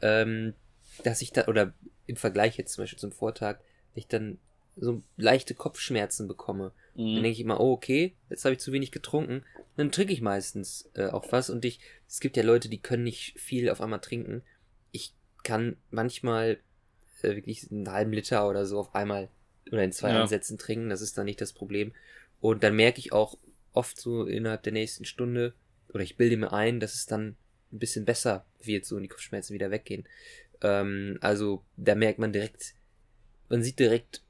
[0.00, 0.54] ähm,
[1.02, 1.72] dass ich da, oder
[2.06, 3.58] im Vergleich jetzt zum Beispiel zum Vortag,
[3.94, 4.38] ich dann
[4.80, 6.72] so leichte Kopfschmerzen bekomme.
[6.94, 7.14] Dann Mhm.
[7.14, 9.44] denke ich immer, oh okay, jetzt habe ich zu wenig getrunken.
[9.76, 13.04] Dann trinke ich meistens äh, auch was und ich, es gibt ja Leute, die können
[13.04, 14.42] nicht viel auf einmal trinken.
[14.90, 15.14] Ich
[15.44, 16.58] kann manchmal
[17.22, 19.28] äh, wirklich einen halben Liter oder so auf einmal
[19.70, 20.22] oder in zwei Ja.
[20.22, 21.92] Ansätzen trinken, das ist dann nicht das Problem.
[22.40, 23.38] Und dann merke ich auch
[23.72, 25.54] oft so innerhalb der nächsten Stunde,
[25.92, 27.36] oder ich bilde mir ein, dass es dann
[27.72, 30.06] ein bisschen besser wird, so und die Kopfschmerzen wieder weggehen.
[30.62, 32.74] Ähm, also da merkt man direkt,
[33.48, 34.22] man sieht direkt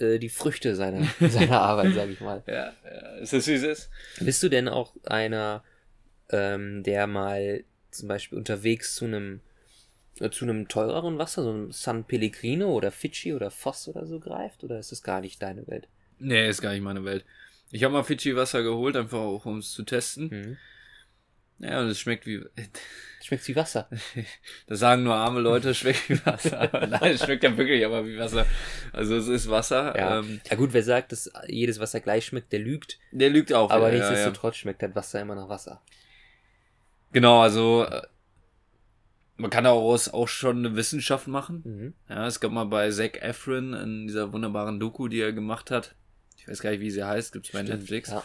[0.00, 2.42] äh, die Früchte seiner, seiner Arbeit, sag ich mal.
[2.46, 3.90] Ja, ja, ist das wie es ist?
[4.20, 5.62] Bist du denn auch einer,
[6.30, 9.40] ähm, der mal zum Beispiel unterwegs zu einem
[10.20, 14.20] äh, zu einem teureren Wasser, so einem San Pellegrino oder Fidschi oder Voss oder so
[14.20, 14.62] greift?
[14.64, 15.88] Oder ist das gar nicht deine Welt?
[16.18, 17.24] Nee, ist gar nicht meine Welt.
[17.72, 20.28] Ich habe mal Fidschi-Wasser geholt, einfach auch um es zu testen.
[20.28, 20.56] Mhm.
[21.60, 22.42] Ja, und es schmeckt wie.
[23.22, 23.88] Schmeckt wie Wasser.
[24.66, 26.70] Das sagen nur arme Leute, es schmeckt wie Wasser.
[26.88, 28.46] Nein, es schmeckt ja wirklich aber wie Wasser.
[28.92, 29.94] Also es ist Wasser.
[29.96, 30.18] Ja.
[30.18, 32.98] Ähm, ja gut, wer sagt, dass jedes Wasser gleich schmeckt, der lügt.
[33.12, 33.70] der lügt auch.
[33.70, 34.10] Aber ja, ja.
[34.10, 35.82] nichtsdestotrotz schmeckt das Wasser immer nach Wasser.
[37.12, 38.02] Genau, also äh,
[39.36, 41.62] man kann daraus auch schon eine Wissenschaft machen.
[41.64, 41.94] Mhm.
[42.08, 45.94] Ja, es gab mal bei Zac Efron in dieser wunderbaren Doku, die er gemacht hat.
[46.36, 48.10] Ich weiß gar nicht, wie sie heißt, gibt's bei Stimmt, Netflix.
[48.10, 48.22] Ja.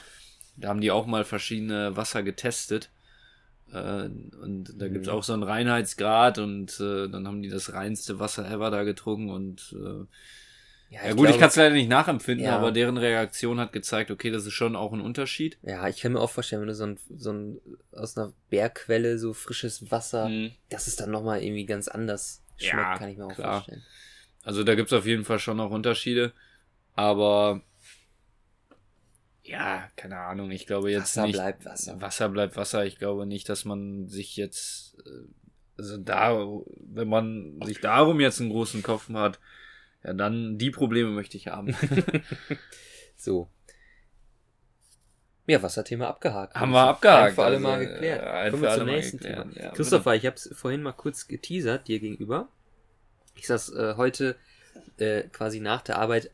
[0.58, 2.90] Da haben die auch mal verschiedene Wasser getestet.
[3.76, 4.10] Äh,
[4.44, 5.10] und da Mhm.
[5.10, 9.30] auch so einen Reinheitsgrad und äh, dann haben die das reinste Wasser ever da getrunken
[9.30, 10.06] und äh,
[10.92, 12.56] ja, gut, ich kann es leider nicht nachempfinden, Ja.
[12.56, 15.58] aber deren Reaktion hat gezeigt, okay, das ist schon auch ein Unterschied.
[15.64, 17.60] Ja, ich kann mir auch vorstellen, wenn du so ein, so ein
[17.92, 20.52] aus einer Bergquelle so frisches Wasser, Mhm.
[20.70, 23.56] dass es dann nochmal irgendwie ganz anders schmeckt, Ja, kann ich mir auch klar.
[23.56, 23.84] vorstellen.
[24.44, 26.32] Also da gibt's auf jeden Fall schon noch Unterschiede,
[26.94, 27.62] aber
[29.46, 31.36] ja, keine Ahnung, ich glaube jetzt Wasser nicht.
[31.36, 32.02] bleibt Wasser.
[32.02, 32.86] Wasser bleibt Wasser.
[32.86, 35.28] Ich glaube nicht, dass man sich jetzt, äh,
[35.78, 36.36] also da,
[36.80, 39.40] wenn man sich darum jetzt einen großen Kopf hat,
[40.04, 41.76] ja, dann die Probleme möchte ich haben.
[43.18, 43.50] So.
[45.48, 46.56] Ja, Wasserthema abgehakt.
[46.56, 47.36] Haben wir abgehakt.
[47.36, 48.48] Für alle also, Mal geklärt.
[48.48, 49.46] äh, Kommen wir zum nächsten Thema.
[49.54, 52.50] ja, Christopher, ich habe es vorhin mal kurz geteasert dir gegenüber.
[53.36, 54.36] Ich saß äh, heute
[54.98, 56.32] äh, quasi nach der Arbeit,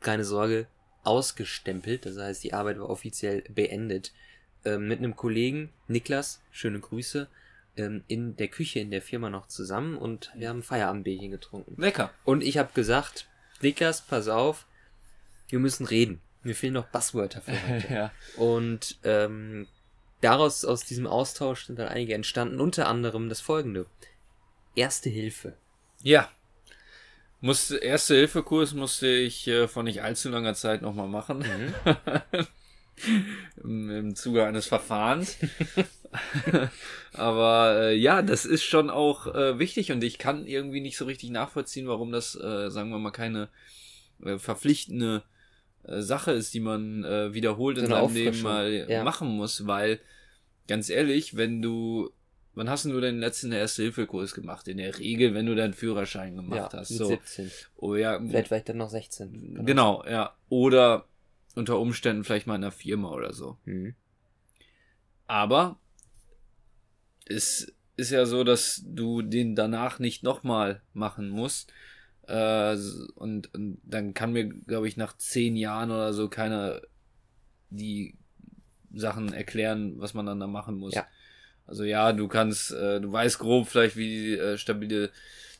[0.00, 0.66] keine Sorge,
[1.08, 2.06] ausgestempelt.
[2.06, 4.12] Das heißt, die Arbeit war offiziell beendet.
[4.64, 7.28] Ähm, mit einem Kollegen, Niklas, schöne Grüße,
[7.76, 11.80] ähm, in der Küche in der Firma noch zusammen und wir haben Feierabendbierchen getrunken.
[11.80, 12.10] Lecker.
[12.24, 13.28] Und ich habe gesagt,
[13.60, 14.66] Niklas, pass auf,
[15.48, 16.20] wir müssen reden.
[16.42, 17.86] Mir fehlen noch Buzzwörter für heute.
[17.94, 18.12] ja.
[18.36, 19.66] Und ähm,
[20.20, 23.86] daraus, aus diesem Austausch sind dann einige entstanden, unter anderem das folgende.
[24.74, 25.56] Erste Hilfe.
[26.02, 26.30] Ja.
[27.40, 31.44] Musste, erste Hilfekurs musste ich äh, vor nicht allzu langer Zeit nochmal machen.
[33.62, 35.36] Im, Im Zuge eines Verfahrens.
[37.12, 41.04] Aber äh, ja, das ist schon auch äh, wichtig und ich kann irgendwie nicht so
[41.04, 43.48] richtig nachvollziehen, warum das, äh, sagen wir mal, keine
[44.24, 45.22] äh, verpflichtende
[45.84, 49.04] äh, Sache ist, die man äh, wiederholt in So seinem Leben mal ja.
[49.04, 50.00] machen muss, weil
[50.66, 52.10] ganz ehrlich, wenn du
[52.58, 54.66] Wann hast denn du den letzten Erste-Hilfe-Kurs gemacht?
[54.66, 56.90] In der Regel, wenn du deinen Führerschein gemacht ja, hast.
[56.90, 57.06] mit So.
[57.06, 57.52] 17.
[57.76, 59.64] Oh ja, Vielleicht war ich dann noch 16.
[59.64, 60.34] genau, ja.
[60.48, 61.06] Oder
[61.54, 63.58] unter Umständen vielleicht mal in einer Firma oder so.
[63.64, 63.94] Mhm.
[65.28, 65.78] Aber
[67.26, 71.72] es ist ja so, dass du den danach nicht nochmal machen musst.
[72.26, 72.76] Äh,
[73.14, 76.80] und, und dann kann mir, glaube ich, nach zehn Jahren oder so keiner
[77.70, 78.16] die
[78.92, 80.94] Sachen erklären, was man dann da machen muss.
[80.94, 81.06] Ja.
[81.68, 85.10] Also ja, du kannst, äh, du weißt grob vielleicht, wie die äh, stabile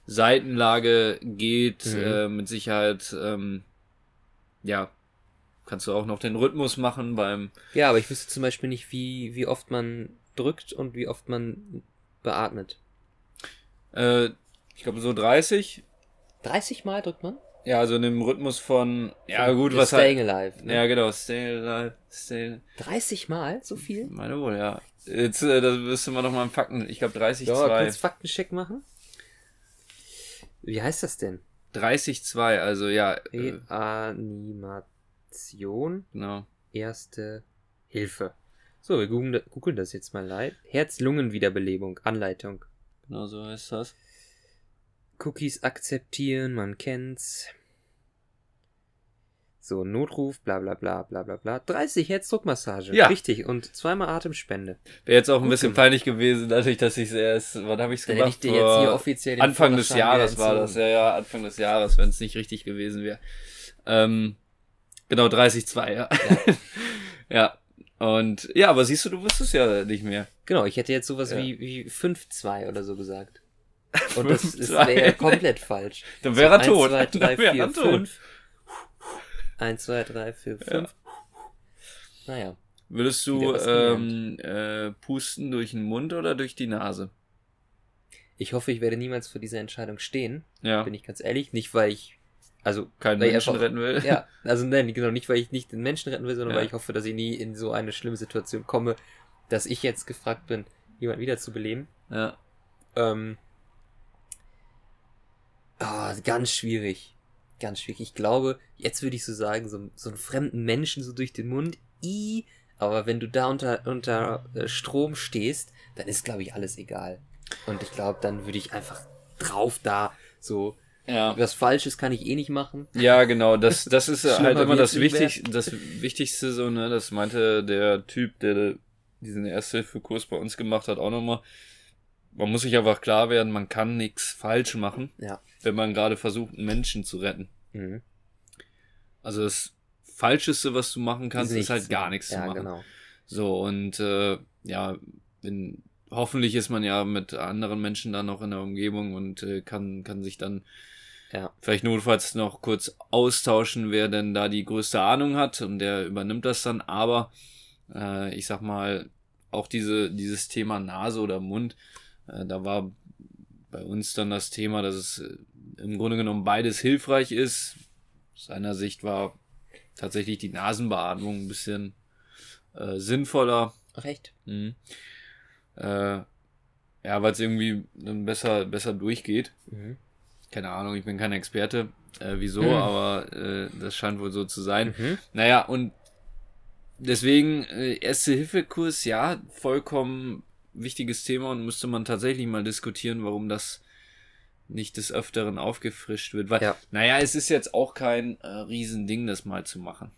[0.06, 1.98] Seitenlage geht, Mhm.
[2.02, 3.62] äh, mit Sicherheit, ähm,
[4.62, 4.90] ja,
[5.66, 8.90] kannst du auch noch den Rhythmus machen beim, Ja, aber ich wüsste zum Beispiel nicht,
[8.90, 11.82] wie, wie oft man drückt und wie oft man
[12.22, 12.78] beatmet.
[13.92, 14.30] äh,
[14.74, 15.82] ich glaube so 30.
[16.42, 17.36] 30 Mal drückt man?
[17.64, 20.64] Ja, also in dem Rhythmus von, ja gut, was Staying halt, alive.
[20.64, 20.74] Ne?
[20.74, 23.61] ja genau, stay alive, stay, 30 Mal?
[23.62, 24.06] So viel?
[24.09, 24.80] meine wohl, ja.
[25.09, 27.84] Jetzt, äh, das müsste man noch mal im Fakten, ich glaube 30, Ja, 2.
[27.84, 28.84] kurz Faktencheck machen.
[30.62, 31.40] Wie heißt das denn?
[31.72, 36.46] 30, 2, also ja, äh, Reanimation, genau.
[36.72, 37.42] erste
[37.88, 38.34] Hilfe.
[38.80, 40.54] So, wir googeln, googeln das jetzt mal live.
[40.64, 42.64] Herz-Lungen-Wiederbelebung, Anleitung.
[43.06, 43.94] Genau so heißt das.
[45.18, 47.48] Cookies akzeptieren, man kennt's.
[49.68, 51.58] So, Notruf, bla bla bla bla bla bla.
[51.58, 52.94] 30 Herzdruckmassage.
[52.96, 53.08] Ja.
[53.08, 53.44] Richtig.
[53.44, 54.78] Und zweimal Atemspende.
[55.04, 55.76] Wäre jetzt auch ein Gut bisschen gemacht.
[55.84, 58.44] peinlich gewesen, dadurch, dass ich es erst, wann habe ich es Dann hätte gemacht?
[58.44, 61.58] ich dir jetzt hier offiziell den Anfang des Jahres war das, ja, ja, Anfang des
[61.58, 63.18] Jahres, wenn es nicht richtig gewesen wäre.
[63.84, 64.36] Ähm,
[65.10, 66.08] genau, 30-2, ja.
[67.28, 67.58] ja.
[67.98, 70.28] Und ja, aber siehst du, du wusstest ja nicht mehr.
[70.46, 71.36] Genau, ich hätte jetzt sowas Ja.
[71.38, 73.42] wie, wie 5-2 oder so gesagt.
[74.16, 74.86] Und das ist 5-2.
[74.86, 76.04] wäre komplett falsch.
[76.22, 76.92] Dann wäre er So, tot.
[76.92, 77.84] 1, 2, 3, Dann wäre 4, er tot.
[77.84, 78.20] 5.
[79.59, 80.94] 1, 2, 3, 4, 5.
[82.26, 82.56] Naja.
[82.88, 87.11] Würdest du ähm, äh, pusten durch den Mund oder durch die Nase?
[88.38, 90.44] Ich hoffe, ich werde niemals vor dieser Entscheidung stehen.
[90.62, 91.52] Ja, Bin ich ganz ehrlich.
[91.52, 92.14] Nicht, weil ich.
[92.64, 94.02] Also, keinen ich Menschen einfach- retten will.
[94.04, 96.61] ja, also nein, genau, nicht, weil ich nicht den Menschen retten will, sondern Ja.
[96.61, 98.96] weil ich hoffe, dass ich nie in so eine schlimme Situation komme,
[99.48, 100.64] dass ich jetzt gefragt bin,
[101.00, 101.88] jemand wiederzubeleben.
[102.11, 102.36] ja.
[102.96, 103.38] Ähm,
[105.78, 107.14] ah, ganz schwierig.
[107.61, 108.00] Ganz schwierig.
[108.00, 111.48] Ich glaube, jetzt würde ich so sagen, so, so einen fremden Menschen so durch den
[111.48, 112.44] Mund, i,
[112.78, 117.20] aber wenn du da unter, unter äh, Strom stehst, dann ist, glaube ich, alles egal.
[117.66, 119.00] Und ich glaube, dann würde ich einfach
[119.38, 120.76] drauf da, so.
[121.06, 121.36] Ja.
[121.38, 122.86] Was Falsches kann ich eh nicht machen.
[122.92, 125.00] Ja, genau, das, das ist halt immer das.
[125.00, 128.74] Wichtig, das Wichtigste, so, ne, das meinte der Typ, der
[129.20, 131.40] diesen Ersthilfekurs bei uns gemacht hat, auch nochmal.
[132.39, 135.41] Man muss sich einfach klar werden, man kann nichts falsch machen, Ja.
[135.62, 137.49] wenn man gerade versucht, einen Menschen zu retten.
[137.72, 138.01] Mhm.
[139.22, 139.74] Also das
[140.05, 142.59] Falscheste, was du machen kannst, ist, nichts halt gar nichts ja, zu machen.
[142.59, 142.82] genau.
[143.26, 144.97] So, und äh, ja,
[145.43, 149.61] in, hoffentlich ist man ja mit anderen Menschen dann noch in der Umgebung und äh,
[149.61, 150.64] kann, kann sich dann
[151.32, 151.53] Ja.
[151.61, 156.45] vielleicht notfalls noch kurz austauschen, wer denn da die größte Ahnung hat und der übernimmt
[156.45, 156.80] das dann.
[156.80, 157.30] Aber
[157.95, 159.11] äh, ich sag mal,
[159.51, 161.76] auch diese, dieses Thema Nase oder Mund,
[162.46, 162.90] da war
[163.70, 167.76] bei uns dann das Thema, dass es äh, im Grunde genommen beides hilfreich ist.
[168.34, 169.38] Aus seiner Sicht war
[169.96, 171.94] tatsächlich die Nasenbeatmung ein bisschen
[172.74, 173.74] äh, sinnvoller.
[173.96, 174.32] Recht.
[174.44, 174.74] Mhm.
[175.76, 176.20] Äh,
[177.04, 179.52] ja, weil es irgendwie dann besser, besser durchgeht.
[179.66, 179.96] Mhm.
[180.50, 181.88] Keine Ahnung, ich bin kein Experte,
[182.20, 182.68] äh, wieso, Mhm.
[182.68, 184.94] aber äh, das scheint wohl so zu sein.
[184.96, 185.18] Mhm.
[185.32, 185.92] Naja, und
[186.98, 190.42] deswegen, äh, Erste-Hilfe-Kurs, ja, vollkommen
[190.82, 193.82] wichtiges Thema und müsste man tatsächlich mal diskutieren, warum das
[194.68, 196.50] nicht des Öfteren aufgefrischt wird.
[196.50, 196.76] Weil, Ja.
[196.90, 200.10] naja, es ist jetzt auch kein äh, Riesending, das mal zu machen.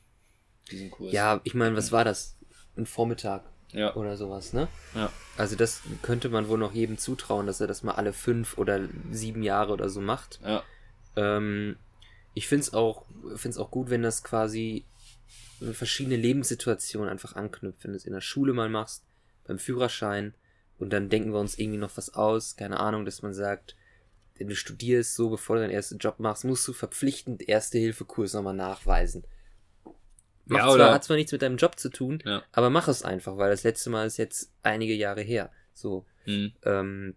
[0.71, 1.13] Diesen Kurs.
[1.13, 2.37] Ja, ich meine, was war das?
[2.77, 3.95] Ein Vormittag Ja.
[3.95, 4.69] oder sowas, ne?
[4.95, 5.13] Ja.
[5.37, 8.81] Also das könnte man wohl noch jedem zutrauen, dass er das mal alle fünf oder
[9.13, 10.41] sieben Jahre oder so macht.
[10.45, 10.63] Ja.
[11.17, 11.77] Ähm,
[12.35, 13.07] ich finde es auch,
[13.37, 14.85] find's auch gut, wenn das quasi
[15.73, 17.85] verschiedene Lebenssituationen einfach anknüpft.
[17.85, 19.05] Wenn du es in der Schule mal machst,
[19.47, 20.35] beim Führerschein
[20.81, 22.57] und dann denken wir uns irgendwie noch was aus.
[22.57, 23.77] Keine Ahnung, dass man sagt,
[24.37, 28.55] wenn du studierst, so bevor du deinen ersten Job machst, musst du verpflichtend Erste-Hilfe-Kurs nochmal
[28.55, 29.25] nachweisen.
[30.47, 32.43] Macht Ja, zwar, oder- hat zwar nichts mit deinem Job zu tun, Ja.
[32.53, 35.53] aber mach es einfach, weil das letzte Mal ist jetzt einige Jahre her.
[35.75, 36.53] So, Hm.
[36.65, 37.15] ähm,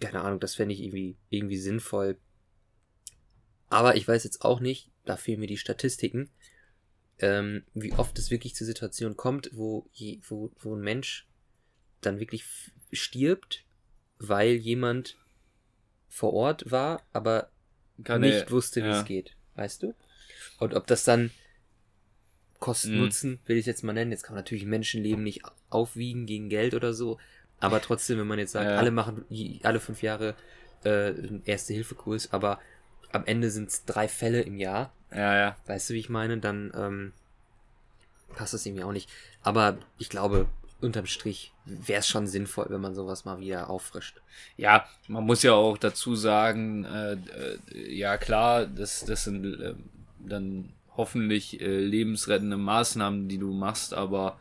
[0.00, 2.16] keine Ahnung, das fände ich irgendwie, irgendwie sinnvoll.
[3.68, 6.30] Aber ich weiß jetzt auch nicht, da fehlen mir die Statistiken,
[7.18, 11.28] ähm, wie oft es wirklich zur Situation kommt, wo, je, wo, wo ein Mensch
[12.00, 12.44] dann wirklich
[12.92, 13.64] stirbt,
[14.18, 15.16] weil jemand
[16.08, 17.50] vor Ort war, aber
[18.04, 18.98] Kann nicht wusste, wie ja.
[19.00, 19.34] es geht.
[19.54, 19.94] Weißt du?
[20.58, 21.30] Und ob das dann
[22.58, 22.98] Kosten Mhm.
[23.00, 24.10] Nutzen, will ich jetzt mal nennen.
[24.10, 27.18] Jetzt kann man natürlich Menschenleben nicht aufwiegen gegen Geld oder so.
[27.58, 28.76] Aber trotzdem, wenn man jetzt sagt, Ja.
[28.76, 29.24] alle machen
[29.62, 30.34] alle fünf Jahre
[30.84, 32.58] äh, einen Erste-Hilfe-Kurs, aber
[33.12, 35.56] am Ende sind es drei Fälle im Jahr, Ja, ja.
[35.66, 37.12] weißt du, wie ich meine, dann ähm,
[38.34, 39.10] passt das irgendwie auch nicht.
[39.42, 40.46] Aber ich glaube,
[40.82, 44.20] unterm Strich wäre es schon sinnvoll, wenn man sowas mal wieder auffrischt.
[44.56, 47.58] Ja, man muss ja auch dazu sagen, äh, äh,
[47.94, 49.74] ja klar, das, das sind äh,
[50.18, 54.38] dann hoffentlich äh, lebensrettende Maßnahmen, die du machst, aber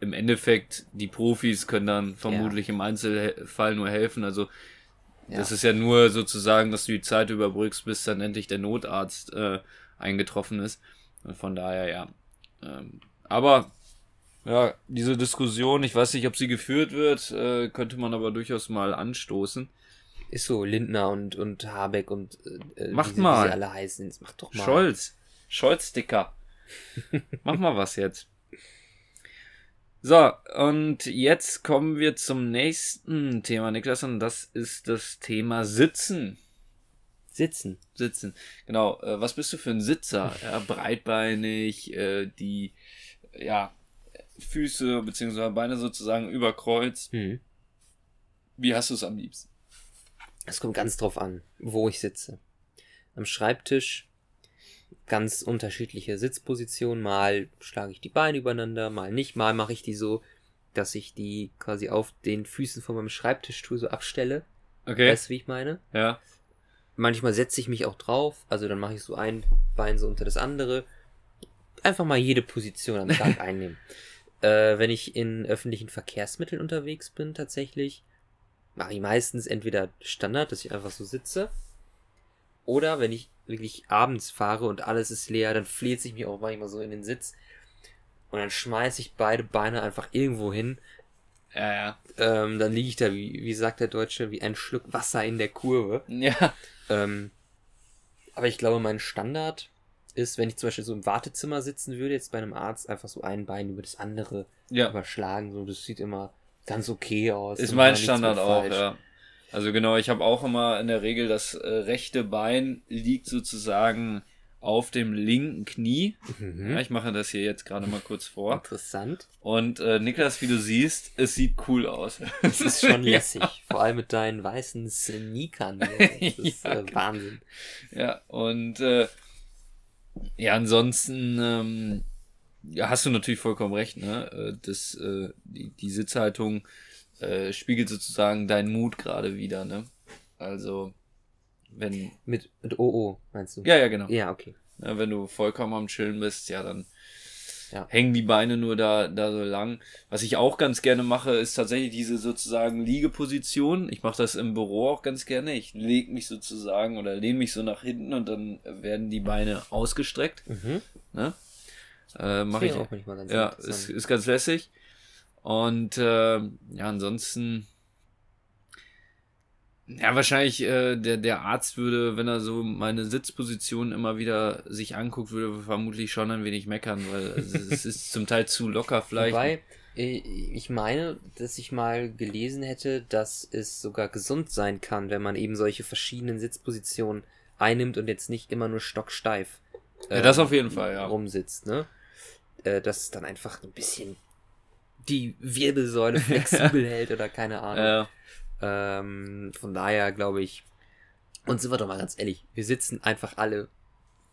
[0.00, 4.24] im Endeffekt, die Profis können dann vermutlich im Einzelfall nur helfen.
[4.24, 4.48] Also
[5.28, 5.38] Ja.
[5.38, 9.32] das ist ja nur sozusagen, dass du die Zeit überbrückst, bis dann endlich der Notarzt
[9.32, 9.60] äh,
[9.98, 10.80] eingetroffen ist.
[11.24, 12.08] Und von daher, ja.
[12.62, 13.70] Ähm, aber
[14.46, 18.68] ja, diese Diskussion, ich weiß nicht, ob sie geführt wird, äh, könnte man aber durchaus
[18.68, 19.68] mal anstoßen.
[20.30, 22.38] Ist so, Lindner und, und Habeck und
[22.76, 23.44] äh, Macht wie, sie- mal.
[23.44, 24.06] wie sie alle heißen.
[24.06, 24.64] Jetzt Macht doch mal.
[24.64, 25.16] Scholz.
[25.48, 26.32] Scholz-Dicker.
[27.44, 28.28] Mach mal was jetzt.
[30.02, 36.38] So, und jetzt kommen wir zum nächsten Thema, Niklas, und das ist das Thema Sitzen.
[37.32, 37.78] Sitzen.
[37.94, 38.34] Sitzen.
[38.66, 39.00] Genau.
[39.02, 40.34] Äh, was bist du für ein Sitzer?
[40.42, 42.72] Ja, breitbeinig, äh, die,
[43.36, 43.72] ja,
[44.38, 45.50] Füße bzw.
[45.50, 47.12] Beine sozusagen überkreuzt.
[47.12, 47.40] Hm.
[48.56, 49.50] Wie hast du es am liebsten?
[50.46, 52.38] Es kommt ganz drauf an, wo ich sitze.
[53.14, 54.08] Am Schreibtisch
[55.06, 57.02] ganz unterschiedliche Sitzpositionen.
[57.02, 59.36] Mal schlage ich die Beine übereinander, mal nicht.
[59.36, 60.22] Mal mache ich die so,
[60.74, 64.44] dass ich die quasi auf den Füßen von meinem Schreibtischstuhl so abstelle.
[64.84, 65.10] Okay.
[65.10, 65.80] Weißt du, wie ich meine?
[65.92, 66.20] Ja.
[66.96, 68.44] Manchmal setze ich mich auch drauf.
[68.48, 70.84] Also dann mache ich so ein Bein so unter das andere.
[71.82, 73.76] Einfach mal jede Position am Tag einnehmen.
[74.46, 78.04] Äh, wenn ich in öffentlichen Verkehrsmitteln unterwegs bin, tatsächlich,
[78.76, 81.50] mache ich meistens entweder Standard, dass ich einfach so sitze.
[82.64, 86.40] Oder wenn ich wirklich abends fahre und alles ist leer, dann fleht sich mich auch
[86.40, 87.34] manchmal so in den Sitz.
[88.30, 90.78] Und dann schmeiße ich beide Beine einfach irgendwo hin.
[91.52, 91.98] Ja, ja.
[92.16, 95.38] Ähm, dann liege ich da, wie, wie sagt der Deutsche, wie ein Schluck Wasser in
[95.38, 96.04] der Kurve.
[96.06, 96.54] Ja.
[96.88, 97.32] Ähm,
[98.34, 99.70] aber ich glaube, mein Standard
[100.16, 103.08] ist, wenn ich zum Beispiel so im Wartezimmer sitzen würde, jetzt bei einem Arzt, einfach
[103.08, 104.90] so ein Bein über das andere Ja.
[104.90, 105.52] überschlagen.
[105.52, 106.32] So, das sieht immer
[106.66, 107.58] ganz okay aus.
[107.58, 108.74] Ist mein Standard auch, falsch.
[108.74, 108.96] ja.
[109.52, 114.22] Also genau, ich habe auch immer in der Regel das äh, rechte Bein liegt sozusagen
[114.60, 116.16] auf dem linken Knie.
[116.40, 116.72] Mhm.
[116.72, 118.54] Ja, ich mache das hier jetzt gerade mal kurz vor.
[118.54, 119.28] Interessant.
[119.40, 122.20] Und äh, Niklas, wie du siehst, es sieht cool aus.
[122.42, 123.42] Das ist schon lässig.
[123.70, 125.78] Vor allem mit deinen weißen Sneakern.
[126.08, 127.40] Das ist Ja, äh, Wahnsinn.
[127.92, 129.06] Ja, und äh,
[130.36, 132.04] ja, ansonsten ähm,
[132.62, 134.30] ja, hast du natürlich vollkommen recht, ne?
[134.32, 136.66] Äh, Das, äh, die, die Sitzhaltung
[137.20, 139.84] äh, spiegelt sozusagen deinen Mut gerade wieder, ne?
[140.38, 140.92] Also,
[141.70, 142.10] wenn.
[142.24, 143.62] Mit, mit OO, meinst du?
[143.64, 144.08] Ja, ja, genau.
[144.08, 144.54] Ja, okay.
[144.78, 146.86] Ja, wenn du vollkommen am Chillen bist, ja, dann
[147.72, 147.86] Ja.
[147.88, 149.80] hängen die Beine nur da, da so lang.
[150.08, 153.88] Was ich auch ganz gerne mache, ist tatsächlich diese sozusagen Liegeposition.
[153.92, 155.54] Ich mache das im Büro auch ganz gerne.
[155.54, 159.62] Ich lege mich sozusagen oder lehne mich so nach hinten und dann werden die Beine
[159.70, 160.44] ausgestreckt.
[160.48, 160.80] Mhm.
[161.12, 161.32] Ne?
[162.14, 162.72] Äh, Das mache ich.
[162.74, 164.70] auch manchmal ganz Ja, ist, ist ganz lässig.
[165.42, 166.48] Und äh, ja,
[166.88, 167.66] ansonsten.
[169.88, 174.96] Ja, wahrscheinlich äh, der, der Arzt würde, wenn er so meine Sitzposition immer wieder sich
[174.96, 179.00] anguckt, würde vermutlich schon ein wenig meckern, weil also, es ist zum Teil zu locker
[179.02, 179.34] vielleicht.
[179.34, 179.60] Wobei,
[179.96, 185.22] äh, ich meine, dass ich mal gelesen hätte, dass es sogar gesund sein kann, wenn
[185.22, 187.22] man eben solche verschiedenen Sitzpositionen
[187.58, 189.60] einnimmt und jetzt nicht immer nur stocksteif
[190.10, 191.06] Ja, das auf jeden Fall, ja.
[191.06, 191.86] rumsitzt, ne?
[192.64, 194.16] Äh, dass es dann einfach ein bisschen
[195.08, 198.04] die Wirbelsäule flexibel hält oder keine Ahnung.
[198.04, 198.06] äh,
[198.60, 200.64] Ähm, von daher glaube ich,
[201.46, 203.68] und sind wir doch mal ganz ehrlich, wir sitzen einfach alle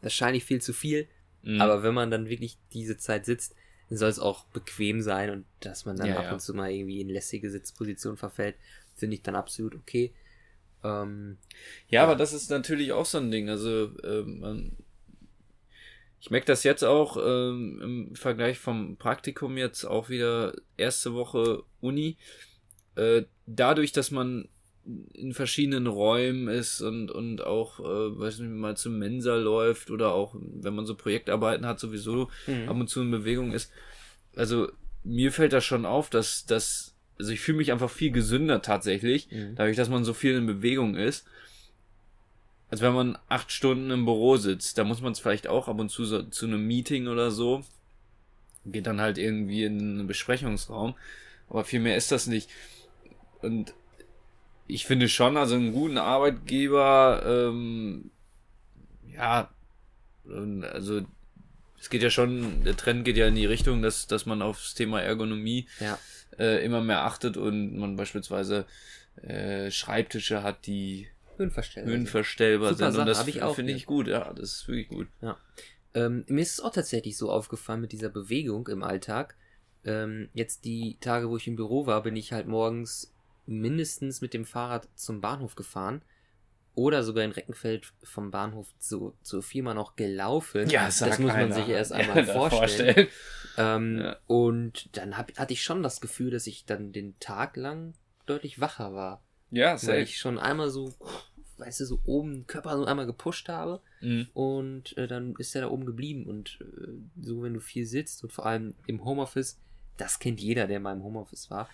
[0.02, 1.08] wahrscheinlich viel zu viel,
[1.44, 1.64] mh.
[1.64, 3.56] aber wenn man dann wirklich diese Zeit sitzt,
[3.90, 6.34] dann soll es auch bequem sein und dass man dann Ja, ab ja.
[6.34, 8.56] und zu mal irgendwie in lässige Sitzposition verfällt,
[8.96, 10.14] finde ich dann absolut okay.
[10.84, 11.38] Ähm,
[11.90, 12.04] Ja, Ja.
[12.04, 13.50] aber das ist natürlich auch so ein Ding.
[13.50, 14.78] Also, ähm, man,
[16.20, 21.64] ich merke das jetzt auch ähm, im Vergleich vom Praktikum jetzt auch wieder erste Woche
[21.82, 22.18] Uni.
[22.96, 24.48] Äh, dadurch, dass man
[25.14, 30.14] in verschiedenen Räumen ist und, und auch, äh, weiß nicht, mal zum Mensa läuft oder
[30.14, 32.30] auch, wenn man so Projektarbeiten hat, sowieso
[32.68, 33.72] ab und zu in Bewegung ist.
[34.36, 34.70] Also,
[35.04, 39.32] mir fällt das schon auf, dass, dass, also ich fühle mich einfach viel gesünder tatsächlich
[39.32, 39.56] Mhm.
[39.56, 41.26] dadurch, dass man so viel in Bewegung ist,
[42.70, 44.78] als wenn man acht Stunden im Büro sitzt.
[44.78, 47.64] Da muss man es vielleicht auch ab und zu so, zu einem Meeting oder so.
[48.66, 50.96] Geht dann halt irgendwie in einen Besprechungsraum.
[51.50, 52.50] Aber viel mehr ist das nicht.
[53.44, 53.74] Und
[54.68, 58.12] ich finde schon, also einen guten Arbeitgeber, ähm,
[59.14, 59.50] ja,
[60.72, 61.02] also
[61.80, 64.74] es geht ja schon, der Trend geht ja in die Richtung, dass, dass man aufs
[64.74, 66.00] Thema Ergonomie Ja.
[66.40, 68.66] äh, immer mehr achtet und man beispielsweise
[69.22, 71.92] äh, Schreibtische hat, die Höhenverstellbar.
[71.92, 72.94] höhenverstellbar sind.
[72.94, 73.76] Sache, Und das ich finde hier.
[73.76, 75.08] ich gut, ja, das ist wirklich gut.
[75.96, 79.36] Ähm, mir ist es auch tatsächlich so aufgefallen mit dieser Bewegung im Alltag.
[79.86, 83.13] Ähm, jetzt die Tage, wo ich im Büro war, bin ich halt morgens
[83.46, 86.02] mindestens mit dem Fahrrad zum Bahnhof gefahren
[86.76, 90.70] oder sogar in Reckenfeld vom Bahnhof zu, zur Firma noch gelaufen.
[91.10, 93.08] das muss man sich erst einmal vorstellen.
[93.58, 94.18] Ähm, Ja.
[94.26, 97.94] Und dann hab, hatte ich schon das Gefühl, dass ich dann den Tag lang
[98.26, 99.22] deutlich wacher war.
[99.52, 100.00] Ja, Weil safe.
[100.00, 100.92] ich schon einmal so,
[101.58, 103.80] weißt du, so oben den Körper so einmal gepusht habe.
[104.02, 104.28] Mhm.
[104.34, 106.26] Und äh, dann ist er da oben geblieben.
[106.26, 106.88] Und äh,
[107.22, 109.60] so, wenn du viel sitzt und vor allem im Homeoffice,
[109.98, 111.70] das kennt jeder, der mal im Homeoffice war,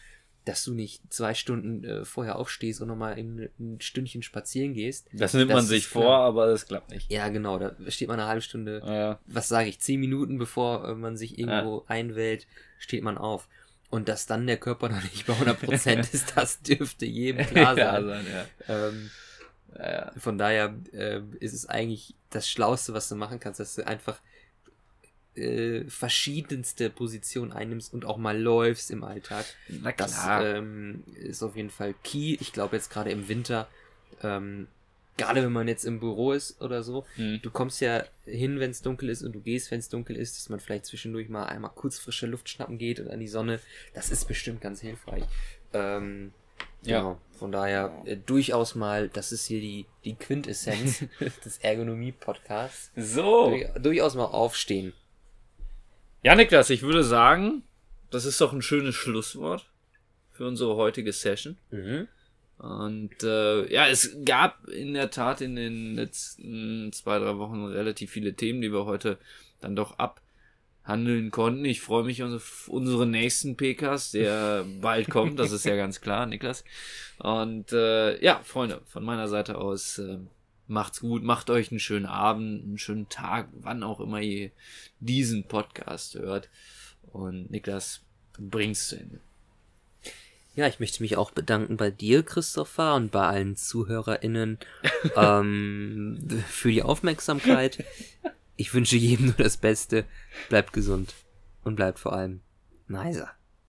[0.49, 5.07] dass du nicht zwei Stunden äh, vorher aufstehst und nochmal ein, ein Stündchen spazieren gehst.
[5.13, 6.03] Das nimmt Das man sich klar.
[6.03, 7.11] vor, aber das klappt nicht.
[7.11, 10.87] Ja, genau, da steht man eine halbe Stunde, Ja, was sage ich, zehn Minuten bevor
[10.89, 12.47] äh, man sich irgendwo einwählt,
[12.79, 13.47] steht man auf.
[13.91, 17.91] Und dass dann der Körper noch nicht bei 100% ist, das dürfte jedem klar ja,
[18.01, 18.05] sein.
[18.07, 18.25] sein,
[18.67, 18.87] ja.
[18.87, 19.11] Ähm,
[19.77, 20.11] Ja, ja.
[20.17, 24.19] Von daher äh, ist es eigentlich das Schlauste, was du machen kannst, dass du einfach
[25.39, 29.45] äh, verschiedenste Positionen einnimmst und auch mal läufst im Alltag.
[29.67, 30.45] Na Das klar.
[30.45, 32.37] ähm, ist auf jeden Fall key.
[32.39, 33.67] Ich glaube jetzt gerade im Winter,
[34.21, 34.67] ähm,
[35.17, 37.41] gerade wenn man jetzt im Büro ist oder so, Mhm.
[37.41, 40.37] du kommst ja hin, wenn es dunkel ist und du gehst, wenn es dunkel ist,
[40.37, 43.59] dass man vielleicht zwischendurch mal einmal kurz frische Luft schnappen geht und an die Sonne.
[43.93, 45.23] Das ist bestimmt ganz hilfreich.
[45.73, 46.31] Ähm,
[46.83, 46.99] Ja.
[46.99, 47.21] Genau.
[47.37, 51.03] Von daher äh, durchaus mal, das ist hier die, die Quintessenz
[51.45, 52.91] des Ergonomie-Podcasts.
[52.95, 53.49] So.
[53.49, 54.93] Durch, durchaus mal aufstehen.
[56.21, 57.63] Ja, Niklas, ich würde sagen,
[58.09, 59.69] das ist doch ein schönes Schlusswort
[60.31, 61.57] für unsere heutige Session.
[61.71, 62.07] Mhm.
[62.57, 68.11] Und äh, ja, es gab in der Tat in den letzten zwei, drei Wochen relativ
[68.11, 69.17] viele Themen, die wir heute
[69.61, 71.63] dann doch abhandeln konnten.
[71.63, 76.25] Ich freue mich auf unsere nächsten PKs, der bald kommt, das ist ja ganz klar,
[76.25, 76.65] Niklas.
[77.19, 80.17] Und äh, ja, Freunde, von meiner Seite aus äh,
[80.69, 84.51] macht's gut, macht euch einen schönen Abend, einen schönen Tag, wann auch immer ihr
[84.99, 86.49] diesen Podcast hört.
[87.11, 88.01] Und Niklas,
[88.37, 89.19] bring's zu Ende.
[90.55, 94.59] Ja, ich möchte mich auch bedanken bei dir, Christopher, und bei allen ZuhörerInnen
[95.15, 97.83] ähm, für die Aufmerksamkeit.
[98.55, 100.05] Ich wünsche jedem nur das Beste.
[100.49, 101.13] Bleibt gesund
[101.63, 102.41] und bleibt vor allem
[102.87, 103.38] nicer.